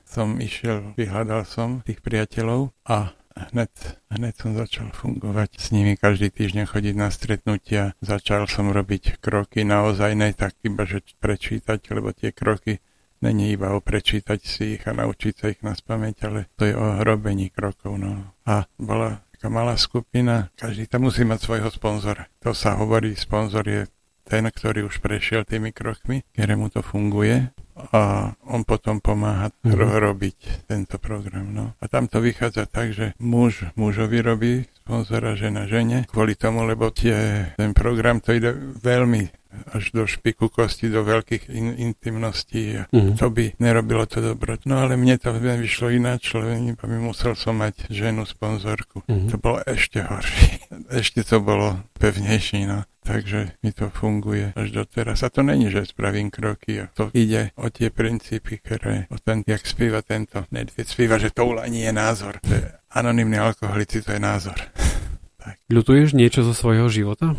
som 0.06 0.38
išiel, 0.38 0.94
vyhľadal 0.94 1.42
som 1.42 1.82
tých 1.82 1.98
priateľov 1.98 2.70
a 2.86 3.10
Hned, 3.36 3.68
hned 4.08 4.34
som 4.40 4.56
začal 4.56 4.88
fungovať 4.96 5.60
s 5.60 5.68
nimi, 5.68 6.00
každý 6.00 6.32
týždeň 6.32 6.64
chodiť 6.72 6.94
na 6.96 7.12
stretnutia. 7.12 7.92
Začal 8.00 8.48
som 8.48 8.72
robiť 8.72 9.20
kroky 9.20 9.60
naozaj 9.60 10.16
ne 10.16 10.32
tak 10.32 10.56
iba, 10.64 10.88
že 10.88 11.04
prečítať, 11.20 11.84
lebo 11.92 12.16
tie 12.16 12.32
kroky 12.32 12.80
není 13.20 13.52
iba 13.52 13.76
o 13.76 13.84
prečítať 13.84 14.40
si 14.40 14.80
ich 14.80 14.84
a 14.88 14.96
naučiť 14.96 15.34
sa 15.36 15.46
ich 15.52 15.60
na 15.60 15.76
spameť, 15.76 16.16
ale 16.24 16.48
to 16.56 16.64
je 16.64 16.72
o 16.72 17.04
robení 17.04 17.52
krokov. 17.52 18.00
No. 18.00 18.32
A 18.48 18.64
bola 18.80 19.20
taká 19.36 19.52
malá 19.52 19.76
skupina, 19.76 20.48
každý 20.56 20.88
tam 20.88 21.04
musí 21.04 21.20
mať 21.28 21.44
svojho 21.44 21.68
sponzora. 21.68 22.32
To 22.40 22.56
sa 22.56 22.80
hovorí, 22.80 23.12
sponzor 23.12 23.68
je 23.68 23.84
ten, 24.26 24.44
ktorý 24.50 24.90
už 24.90 24.98
prešiel 24.98 25.46
tými 25.46 25.70
krokmi, 25.70 26.26
ktorému 26.34 26.68
to 26.74 26.82
funguje 26.82 27.54
a 27.76 28.32
on 28.48 28.64
potom 28.64 29.04
pomáha 29.04 29.52
mm. 29.62 29.76
robiť 29.76 30.38
tento 30.66 30.96
program. 30.96 31.52
No. 31.52 31.64
A 31.78 31.84
tam 31.86 32.08
to 32.08 32.24
vychádza 32.24 32.64
tak, 32.66 32.96
že 32.96 33.12
muž 33.20 33.68
mužovi 33.76 34.18
robí 34.24 34.52
sponzora 34.86 35.36
žena 35.36 35.66
žene, 35.68 36.06
kvôli 36.08 36.38
tomu, 36.38 36.64
lebo 36.64 36.88
tie, 36.94 37.50
ten 37.58 37.74
program 37.76 38.22
to 38.22 38.32
ide 38.32 38.54
veľmi 38.80 39.45
až 39.72 39.92
do 39.92 40.02
špiku 40.06 40.48
kosti, 40.48 40.88
do 40.88 41.02
veľkých 41.02 41.50
in, 41.52 41.74
intimností 41.90 42.86
mm. 42.90 43.16
to 43.18 43.26
by 43.30 43.52
nerobilo 43.58 44.06
to 44.06 44.20
dobro. 44.20 44.58
No 44.64 44.82
ale 44.82 44.96
mne 44.96 45.18
to 45.20 45.32
vyšlo 45.36 45.92
ináč, 45.92 46.34
lebo 46.34 46.78
by 46.78 46.98
musel 46.98 47.34
som 47.34 47.60
mať 47.60 47.90
ženu 47.92 48.26
sponzorku. 48.26 49.02
Mm. 49.06 49.28
To 49.32 49.36
bolo 49.40 49.58
ešte 49.64 50.02
horšie. 50.02 50.68
Ešte 51.02 51.26
to 51.26 51.42
bolo 51.42 51.82
pevnejšie, 51.98 52.66
no. 52.66 52.86
Takže 53.06 53.54
mi 53.62 53.70
to 53.70 53.86
funguje 53.86 54.50
až 54.58 54.82
doteraz. 54.82 55.22
A 55.22 55.30
to 55.30 55.46
není, 55.46 55.70
že 55.70 55.86
spravím 55.86 56.26
kroky. 56.26 56.82
A 56.82 56.90
to 56.90 57.14
ide 57.14 57.54
o 57.54 57.70
tie 57.70 57.94
princípy, 57.94 58.58
ktoré, 58.58 59.06
o 59.14 59.18
ten, 59.22 59.46
jak 59.46 59.62
spíva 59.62 60.02
tento 60.02 60.42
Nedvied, 60.50 60.90
spíva, 60.90 61.14
že 61.14 61.30
to 61.30 61.46
nie 61.70 61.86
je 61.86 61.94
názor. 61.94 62.42
To 62.42 62.50
je 62.50 62.66
anonimný 62.90 63.38
alkoholici, 63.38 64.02
to 64.02 64.10
je 64.10 64.18
názor. 64.18 64.58
tak. 65.42 65.62
Ľutuješ 65.70 66.18
niečo 66.18 66.42
zo 66.42 66.50
svojho 66.50 66.90
života? 66.90 67.38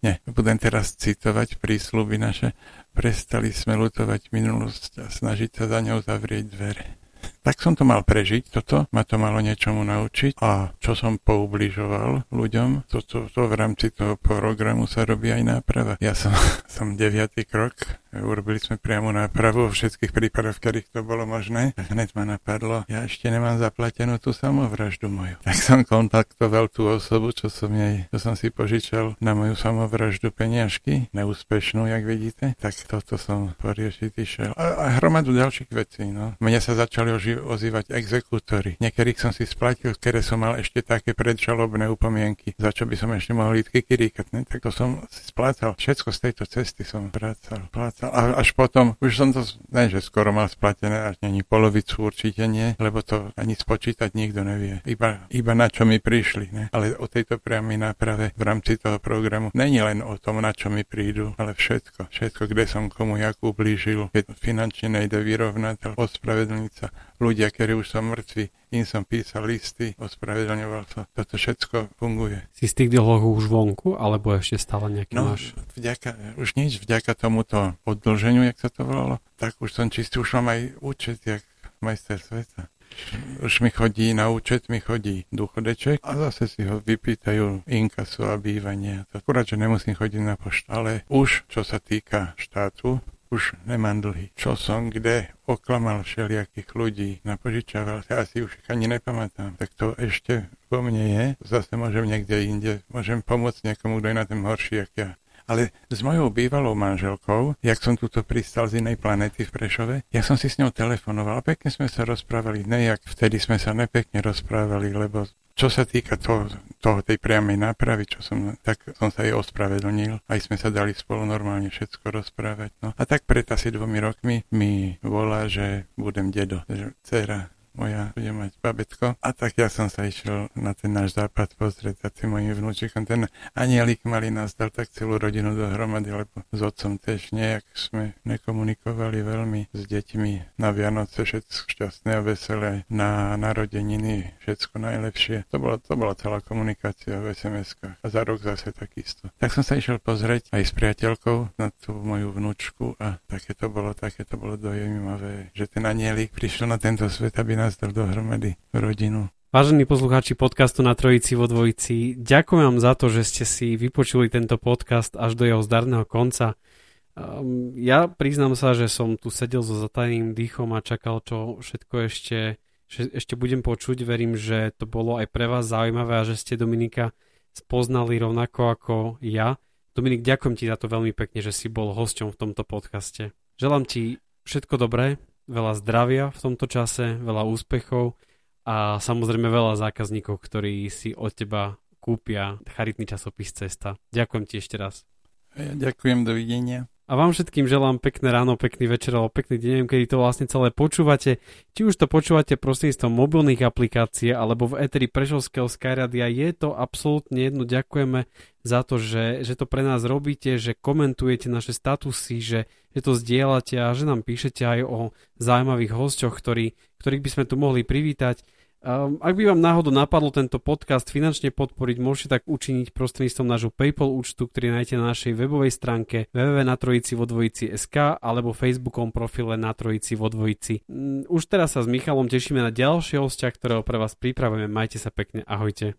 Nie, 0.00 0.24
budem 0.24 0.56
teraz 0.56 0.96
citovať 0.96 1.60
prísľuby 1.60 2.16
naše. 2.16 2.56
Prestali 2.96 3.52
sme 3.52 3.76
lutovať 3.76 4.32
minulosť 4.32 5.04
a 5.04 5.06
snažiť 5.12 5.50
sa 5.52 5.64
za 5.68 5.78
ňou 5.84 6.00
zavrieť 6.00 6.44
dvere. 6.48 6.84
Tak 7.40 7.56
som 7.56 7.72
to 7.72 7.88
mal 7.88 8.04
prežiť, 8.04 8.52
toto 8.52 8.84
ma 8.92 9.00
to 9.00 9.16
malo 9.16 9.40
niečomu 9.40 9.80
naučiť 9.80 10.36
a 10.44 10.76
čo 10.76 10.92
som 10.92 11.16
poubližoval 11.16 12.28
ľuďom, 12.28 12.84
to, 12.84 13.00
to, 13.00 13.32
to 13.32 13.40
v 13.48 13.54
rámci 13.56 13.88
toho 13.88 14.20
programu 14.20 14.84
sa 14.84 15.08
robí 15.08 15.32
aj 15.32 15.42
náprava. 15.44 15.96
Ja 16.04 16.12
som, 16.12 16.36
som 16.68 17.00
deviatý 17.00 17.48
krok 17.48 18.00
urobili 18.10 18.58
sme 18.58 18.74
priamo 18.74 19.14
nápravu 19.14 19.70
vo 19.70 19.70
všetkých 19.70 20.10
prípadoch, 20.10 20.58
v 20.58 20.62
ktorých 20.62 20.86
to 20.90 21.00
bolo 21.06 21.22
možné. 21.24 21.78
Hneď 21.78 22.18
ma 22.18 22.26
napadlo, 22.26 22.82
ja 22.90 23.06
ešte 23.06 23.30
nemám 23.30 23.62
zaplatenú 23.62 24.18
tú 24.18 24.34
samovraždu 24.34 25.06
moju. 25.06 25.38
Tak 25.46 25.58
som 25.58 25.86
kontaktoval 25.86 26.66
tú 26.66 26.90
osobu, 26.90 27.30
čo 27.30 27.46
som 27.46 27.70
jej, 27.70 28.10
čo 28.10 28.18
som 28.18 28.34
si 28.34 28.50
požičal 28.50 29.14
na 29.22 29.38
moju 29.38 29.54
samovraždu 29.54 30.34
peniažky, 30.34 31.06
neúspešnú, 31.14 31.86
jak 31.86 32.02
vidíte. 32.02 32.58
Tak 32.58 32.74
toto 32.90 33.14
som 33.14 33.54
poriešiť 33.62 34.10
išiel. 34.18 34.50
A, 34.58 34.90
a 34.90 34.98
hromadu 34.98 35.30
ďalších 35.30 35.70
vecí, 35.70 36.10
no. 36.10 36.34
Mne 36.42 36.58
sa 36.58 36.74
začali 36.74 37.14
oži- 37.30 37.70
ozývať 37.70 37.94
exekútory. 37.94 38.74
Niektorých 38.82 39.18
som 39.20 39.30
si 39.30 39.46
splatil, 39.46 39.94
ktoré 39.94 40.24
som 40.24 40.42
mal 40.42 40.58
ešte 40.58 40.82
také 40.82 41.14
predžalobné 41.14 41.86
upomienky, 41.86 42.56
za 42.58 42.74
čo 42.74 42.88
by 42.88 42.96
som 42.98 43.14
ešte 43.14 43.36
mohol 43.36 43.62
ísť 43.62 43.70
kikiríkať, 43.78 44.26
ne? 44.34 44.42
Tak 44.48 44.64
to 44.66 44.70
som 44.74 45.04
si 45.06 45.22
splácal. 45.22 45.76
Všetko 45.78 46.08
z 46.10 46.18
tejto 46.18 46.44
cesty 46.48 46.82
som 46.82 47.12
prácal. 47.12 47.70
prácal 47.70 48.10
a 48.10 48.40
až 48.40 48.56
potom, 48.56 48.98
už 48.98 49.12
som 49.14 49.28
to, 49.30 49.46
ne, 49.70 49.86
že 49.86 50.02
skoro 50.02 50.34
mal 50.34 50.50
splatené, 50.50 51.14
až 51.14 51.16
není 51.22 51.46
polovicu 51.46 52.02
určite 52.02 52.48
nie, 52.50 52.74
lebo 52.80 53.04
to 53.04 53.30
ani 53.38 53.54
spočítať 53.54 54.16
nikto 54.16 54.42
nevie. 54.42 54.82
Iba, 54.88 55.28
iba 55.30 55.52
na 55.54 55.68
čo 55.70 55.84
mi 55.86 56.02
prišli, 56.02 56.50
ne? 56.50 56.64
Ale 56.74 56.96
o 56.98 57.06
tejto 57.06 57.38
priamej 57.38 57.78
náprave 57.78 58.32
v 58.34 58.42
rámci 58.42 58.80
toho 58.80 58.98
programu 58.98 59.52
není 59.54 59.78
len 59.84 60.00
o 60.00 60.16
tom, 60.16 60.40
na 60.40 60.50
čo 60.56 60.72
mi 60.72 60.82
prídu, 60.82 61.36
ale 61.36 61.54
všetko. 61.54 62.08
Všetko, 62.10 62.42
kde 62.50 62.64
som 62.66 62.88
komu 62.88 63.20
jak 63.20 63.36
ublížil, 63.44 64.08
keď 64.10 64.32
finančne 64.40 64.88
nejde 64.96 65.20
vyrovnať, 65.20 65.94
ospravedlniť 66.00 66.72
sa. 66.72 66.88
Ľudia, 67.20 67.52
ktorí 67.52 67.76
už 67.76 67.84
sú 67.84 68.00
mŕtvi, 68.00 68.48
im 68.72 68.88
som 68.88 69.04
písal 69.04 69.44
listy, 69.44 69.92
ospravedlňoval 70.00 70.84
sa. 70.88 71.04
Toto 71.12 71.36
všetko 71.36 71.92
funguje. 72.00 72.48
Si 72.56 72.64
z 72.64 72.74
tých 72.80 72.90
dlhoch 72.96 73.20
už 73.20 73.44
vonku, 73.44 74.00
alebo 74.00 74.32
ešte 74.32 74.56
stále 74.56 74.88
nejaký 74.88 75.20
no, 75.20 75.36
máš? 75.36 75.52
Vďaka, 75.76 76.40
už 76.40 76.56
nič, 76.56 76.80
vďaka 76.80 77.12
tomuto 77.12 77.76
oddlženiu, 77.84 78.48
jak 78.48 78.56
sa 78.56 78.72
to 78.72 78.88
volalo, 78.88 79.20
tak 79.36 79.52
už 79.60 79.68
som 79.68 79.92
čistý, 79.92 80.16
už 80.16 80.40
mám 80.40 80.56
aj 80.56 80.60
účet, 80.80 81.20
jak 81.28 81.44
majster 81.84 82.16
sveta. 82.16 82.72
Už 83.40 83.60
mi 83.60 83.70
chodí 83.70 84.10
na 84.14 84.28
účet, 84.28 84.68
mi 84.68 84.80
chodí 84.80 85.24
duchodeček 85.30 86.02
a 86.02 86.16
zase 86.16 86.50
si 86.50 86.66
ho 86.66 86.82
vypýtajú 86.82 87.62
inkasu 87.70 88.26
a 88.26 88.34
bývanie. 88.34 89.06
Akurát, 89.14 89.46
že 89.46 89.54
nemusím 89.54 89.94
chodiť 89.94 90.22
na 90.26 90.34
poštu. 90.34 90.66
Ale 90.66 91.06
už, 91.06 91.46
čo 91.46 91.62
sa 91.62 91.78
týka 91.78 92.34
štátu, 92.34 92.98
už 93.30 93.54
nemám 93.64 94.02
dlhy. 94.02 94.34
Čo 94.34 94.58
som 94.58 94.90
kde 94.90 95.30
oklamal 95.46 96.02
všelijakých 96.02 96.68
ľudí, 96.74 97.10
napožičával 97.22 98.02
ja 98.10 98.26
si 98.26 98.42
už 98.42 98.50
ani 98.66 98.90
nepamätám. 98.90 99.54
Tak 99.54 99.70
to 99.78 99.94
ešte 99.96 100.50
vo 100.66 100.82
mne 100.82 101.04
je. 101.06 101.24
Zase 101.46 101.78
môžem 101.78 102.10
niekde 102.10 102.42
inde, 102.42 102.72
môžem 102.90 103.22
pomôcť 103.22 103.72
niekomu, 103.72 104.02
kto 104.02 104.06
je 104.10 104.18
na 104.18 104.26
tom 104.26 104.42
horší, 104.42 104.86
jak 104.86 104.92
ja. 104.98 105.10
Ale 105.50 105.74
s 105.90 105.98
mojou 106.06 106.30
bývalou 106.30 106.78
manželkou, 106.78 107.58
jak 107.58 107.82
som 107.82 107.98
tuto 107.98 108.22
pristal 108.22 108.70
z 108.70 108.78
inej 108.78 109.02
planety 109.02 109.42
v 109.42 109.50
Prešove, 109.50 109.96
ja 110.06 110.22
som 110.22 110.38
si 110.38 110.46
s 110.46 110.62
ňou 110.62 110.70
telefonoval 110.70 111.42
pekne 111.42 111.74
sme 111.74 111.90
sa 111.90 112.06
rozprávali. 112.06 112.62
Ne, 112.62 112.86
jak 112.86 113.02
vtedy 113.02 113.42
sme 113.42 113.58
sa 113.58 113.74
nepekne 113.74 114.22
rozprávali, 114.22 114.94
lebo 114.94 115.26
čo 115.60 115.68
sa 115.68 115.84
týka 115.84 116.16
toho, 116.16 116.48
toho 116.80 117.04
tej 117.04 117.20
priamej 117.20 117.60
nápravy, 117.60 118.08
čo 118.08 118.24
som, 118.24 118.56
tak 118.64 118.80
som 118.96 119.12
sa 119.12 119.28
jej 119.28 119.36
ospravedlnil. 119.36 120.24
Aj 120.24 120.40
sme 120.40 120.56
sa 120.56 120.72
dali 120.72 120.96
spolu 120.96 121.28
normálne 121.28 121.68
všetko 121.68 122.08
rozprávať. 122.08 122.72
No. 122.80 122.96
A 122.96 123.02
tak 123.04 123.28
pred 123.28 123.44
asi 123.44 123.68
dvomi 123.68 124.00
rokmi 124.00 124.40
mi 124.56 124.96
volá, 125.04 125.44
že 125.52 125.84
budem 126.00 126.32
dedo, 126.32 126.64
dcera 127.04 127.59
moja 127.80 128.12
bude 128.12 128.32
mať 128.36 128.52
babetko. 128.60 129.16
A 129.24 129.28
tak 129.32 129.56
ja 129.56 129.72
som 129.72 129.88
sa 129.88 130.04
išiel 130.04 130.52
na 130.52 130.76
ten 130.76 130.92
náš 130.92 131.16
západ 131.16 131.56
pozrieť 131.56 132.04
za 132.04 132.08
tým 132.12 132.36
mojim 132.36 132.52
vnúčikom. 132.52 133.08
Ten 133.08 133.32
anielik 133.56 134.04
malý 134.04 134.28
nás 134.28 134.52
dal 134.52 134.68
tak 134.68 134.92
celú 134.92 135.16
rodinu 135.16 135.56
dohromady, 135.56 136.12
lebo 136.12 136.44
s 136.52 136.60
otcom 136.60 137.00
tiež 137.00 137.32
nejak 137.32 137.64
sme 137.72 138.12
nekomunikovali 138.28 139.24
veľmi 139.24 139.72
s 139.72 139.82
deťmi 139.88 140.60
na 140.60 140.68
Vianoce, 140.76 141.24
všetko 141.24 141.72
šťastné 141.72 142.10
a 142.12 142.20
veselé, 142.20 142.70
na 142.92 143.34
narodeniny 143.40 144.34
všetko 144.42 144.76
najlepšie. 144.82 145.48
To 145.48 145.56
bola, 145.56 145.76
to 145.80 145.94
bola 145.96 146.12
celá 146.18 146.42
komunikácia 146.42 147.16
v 147.22 147.32
SMS-kách. 147.32 148.02
A 148.02 148.06
za 148.10 148.20
rok 148.26 148.42
zase 148.42 148.74
takisto. 148.74 149.30
Tak 149.38 149.54
som 149.54 149.62
sa 149.62 149.78
išiel 149.78 150.02
pozrieť 150.02 150.50
aj 150.50 150.62
s 150.66 150.72
priateľkou 150.74 151.56
na 151.56 151.70
tú 151.70 151.94
moju 151.94 152.34
vnúčku 152.34 152.98
a 152.98 153.22
také 153.30 153.54
to 153.54 153.70
bolo, 153.70 153.94
také 153.94 154.26
to 154.26 154.34
bolo 154.34 154.58
dojímavé, 154.58 155.54
že 155.54 155.70
ten 155.70 155.86
anielik 155.86 156.34
prišiel 156.34 156.66
na 156.66 156.76
tento 156.82 157.06
svet, 157.06 157.38
aby 157.38 157.54
nás 157.54 157.69
dal 157.76 157.92
dohromady 157.92 158.56
rodinu. 158.72 159.30
Vážení 159.50 159.82
poslucháči 159.82 160.38
podcastu 160.38 160.86
na 160.86 160.94
Trojici 160.94 161.34
vo 161.34 161.50
Dvojici, 161.50 162.14
ďakujem 162.14 162.62
vám 162.70 162.78
za 162.78 162.94
to, 162.94 163.10
že 163.10 163.26
ste 163.26 163.42
si 163.42 163.74
vypočuli 163.74 164.30
tento 164.30 164.54
podcast 164.62 165.18
až 165.18 165.34
do 165.34 165.42
jeho 165.42 165.58
zdarného 165.58 166.06
konca. 166.06 166.54
Um, 167.18 167.74
ja 167.74 168.06
priznám 168.06 168.54
sa, 168.54 168.78
že 168.78 168.86
som 168.86 169.18
tu 169.18 169.34
sedel 169.34 169.66
so 169.66 169.74
zatajeným 169.74 170.38
dýchom 170.38 170.70
a 170.70 170.86
čakal, 170.86 171.18
čo 171.26 171.58
všetko 171.58 171.94
ešte, 172.06 172.62
ešte 172.88 173.34
budem 173.34 173.66
počuť. 173.66 174.06
Verím, 174.06 174.38
že 174.38 174.70
to 174.78 174.86
bolo 174.86 175.18
aj 175.18 175.26
pre 175.28 175.50
vás 175.50 175.66
zaujímavé 175.66 176.22
a 176.22 176.26
že 176.26 176.38
ste 176.38 176.54
Dominika 176.54 177.10
spoznali 177.50 178.22
rovnako 178.22 178.60
ako 178.70 178.94
ja. 179.18 179.58
Dominik, 179.98 180.22
ďakujem 180.22 180.54
ti 180.54 180.70
za 180.70 180.78
to 180.78 180.86
veľmi 180.86 181.10
pekne, 181.10 181.42
že 181.42 181.50
si 181.50 181.66
bol 181.66 181.90
hosťom 181.90 182.30
v 182.30 182.38
tomto 182.38 182.62
podcaste. 182.62 183.34
Želám 183.58 183.84
ti 183.90 184.22
všetko 184.46 184.78
dobré, 184.78 185.18
veľa 185.46 185.72
zdravia 185.78 186.24
v 186.34 186.38
tomto 186.38 186.66
čase, 186.66 187.16
veľa 187.16 187.46
úspechov 187.48 188.18
a 188.68 189.00
samozrejme 189.00 189.48
veľa 189.48 189.80
zákazníkov, 189.80 190.36
ktorí 190.36 190.88
si 190.92 191.16
od 191.16 191.32
teba 191.32 191.80
kúpia 192.00 192.60
charitný 192.68 193.04
časopis 193.04 193.52
Cesta. 193.52 193.96
Ďakujem 194.12 194.44
ti 194.48 194.60
ešte 194.60 194.76
raz. 194.80 195.04
Ja 195.56 195.74
ďakujem, 195.74 196.22
dovidenia. 196.22 196.86
A 197.10 197.18
vám 197.18 197.34
všetkým 197.34 197.66
želám 197.66 197.98
pekné 197.98 198.30
ráno, 198.30 198.54
pekný 198.54 198.86
večer 198.86 199.18
alebo 199.18 199.34
pekný 199.34 199.58
deň, 199.58 199.90
kedy 199.90 200.14
to 200.14 200.22
vlastne 200.22 200.46
celé 200.46 200.70
počúvate. 200.70 201.42
Či 201.74 201.90
už 201.90 201.98
to 201.98 202.06
počúvate 202.06 202.54
prostredníctvom 202.54 203.10
mobilných 203.10 203.66
aplikácií 203.66 204.30
alebo 204.30 204.70
v 204.70 204.86
Eteri 204.86 205.10
Prešovského 205.10 205.66
Skyradia, 205.66 206.30
je 206.30 206.54
to 206.54 206.70
absolútne 206.70 207.34
jedno. 207.34 207.66
Ďakujeme 207.66 208.30
za 208.62 208.86
to, 208.86 209.02
že, 209.02 209.42
že 209.42 209.58
to 209.58 209.66
pre 209.66 209.82
nás 209.82 210.06
robíte, 210.06 210.54
že 210.54 210.78
komentujete 210.78 211.50
naše 211.50 211.74
statusy, 211.74 212.38
že, 212.38 212.60
že 212.94 213.00
to 213.02 213.18
zdieľate 213.18 213.74
a 213.74 213.90
že 213.90 214.06
nám 214.06 214.22
píšete 214.22 214.62
aj 214.62 214.80
o 214.86 215.10
zaujímavých 215.42 215.90
hosťoch, 215.90 216.38
ktorý, 216.38 216.78
ktorých 217.02 217.24
by 217.26 217.30
sme 217.34 217.44
tu 217.50 217.58
mohli 217.58 217.82
privítať. 217.82 218.46
Um, 218.80 219.20
ak 219.20 219.36
by 219.36 219.52
vám 219.52 219.60
náhodou 219.60 219.92
napadlo 219.92 220.32
tento 220.32 220.56
podcast 220.56 221.12
finančne 221.12 221.52
podporiť, 221.52 221.96
môžete 222.00 222.40
tak 222.40 222.42
učiniť 222.48 222.96
prostredníctvom 222.96 223.44
nášho 223.44 223.68
PayPal 223.68 224.08
účtu, 224.08 224.48
ktorý 224.48 224.72
nájdete 224.72 224.96
na 224.96 225.12
našej 225.12 225.36
webovej 225.36 225.68
stránke 225.68 226.32
www.natrojici.sk 226.32 227.96
alebo 228.24 228.56
Facebookom 228.56 229.12
profile 229.12 229.60
na 229.60 229.76
Trojici 229.76 230.16
vo. 230.16 230.32
Um, 230.32 231.26
už 231.28 231.42
teraz 231.44 231.76
sa 231.76 231.84
s 231.84 231.90
Michalom 231.90 232.32
tešíme 232.32 232.64
na 232.64 232.72
ďalšie 232.72 233.20
hostia, 233.20 233.52
ktorého 233.52 233.84
pre 233.84 234.00
vás 234.00 234.16
pripravujeme. 234.16 234.72
Majte 234.72 234.96
sa 234.96 235.12
pekne, 235.12 235.44
ahojte. 235.44 235.98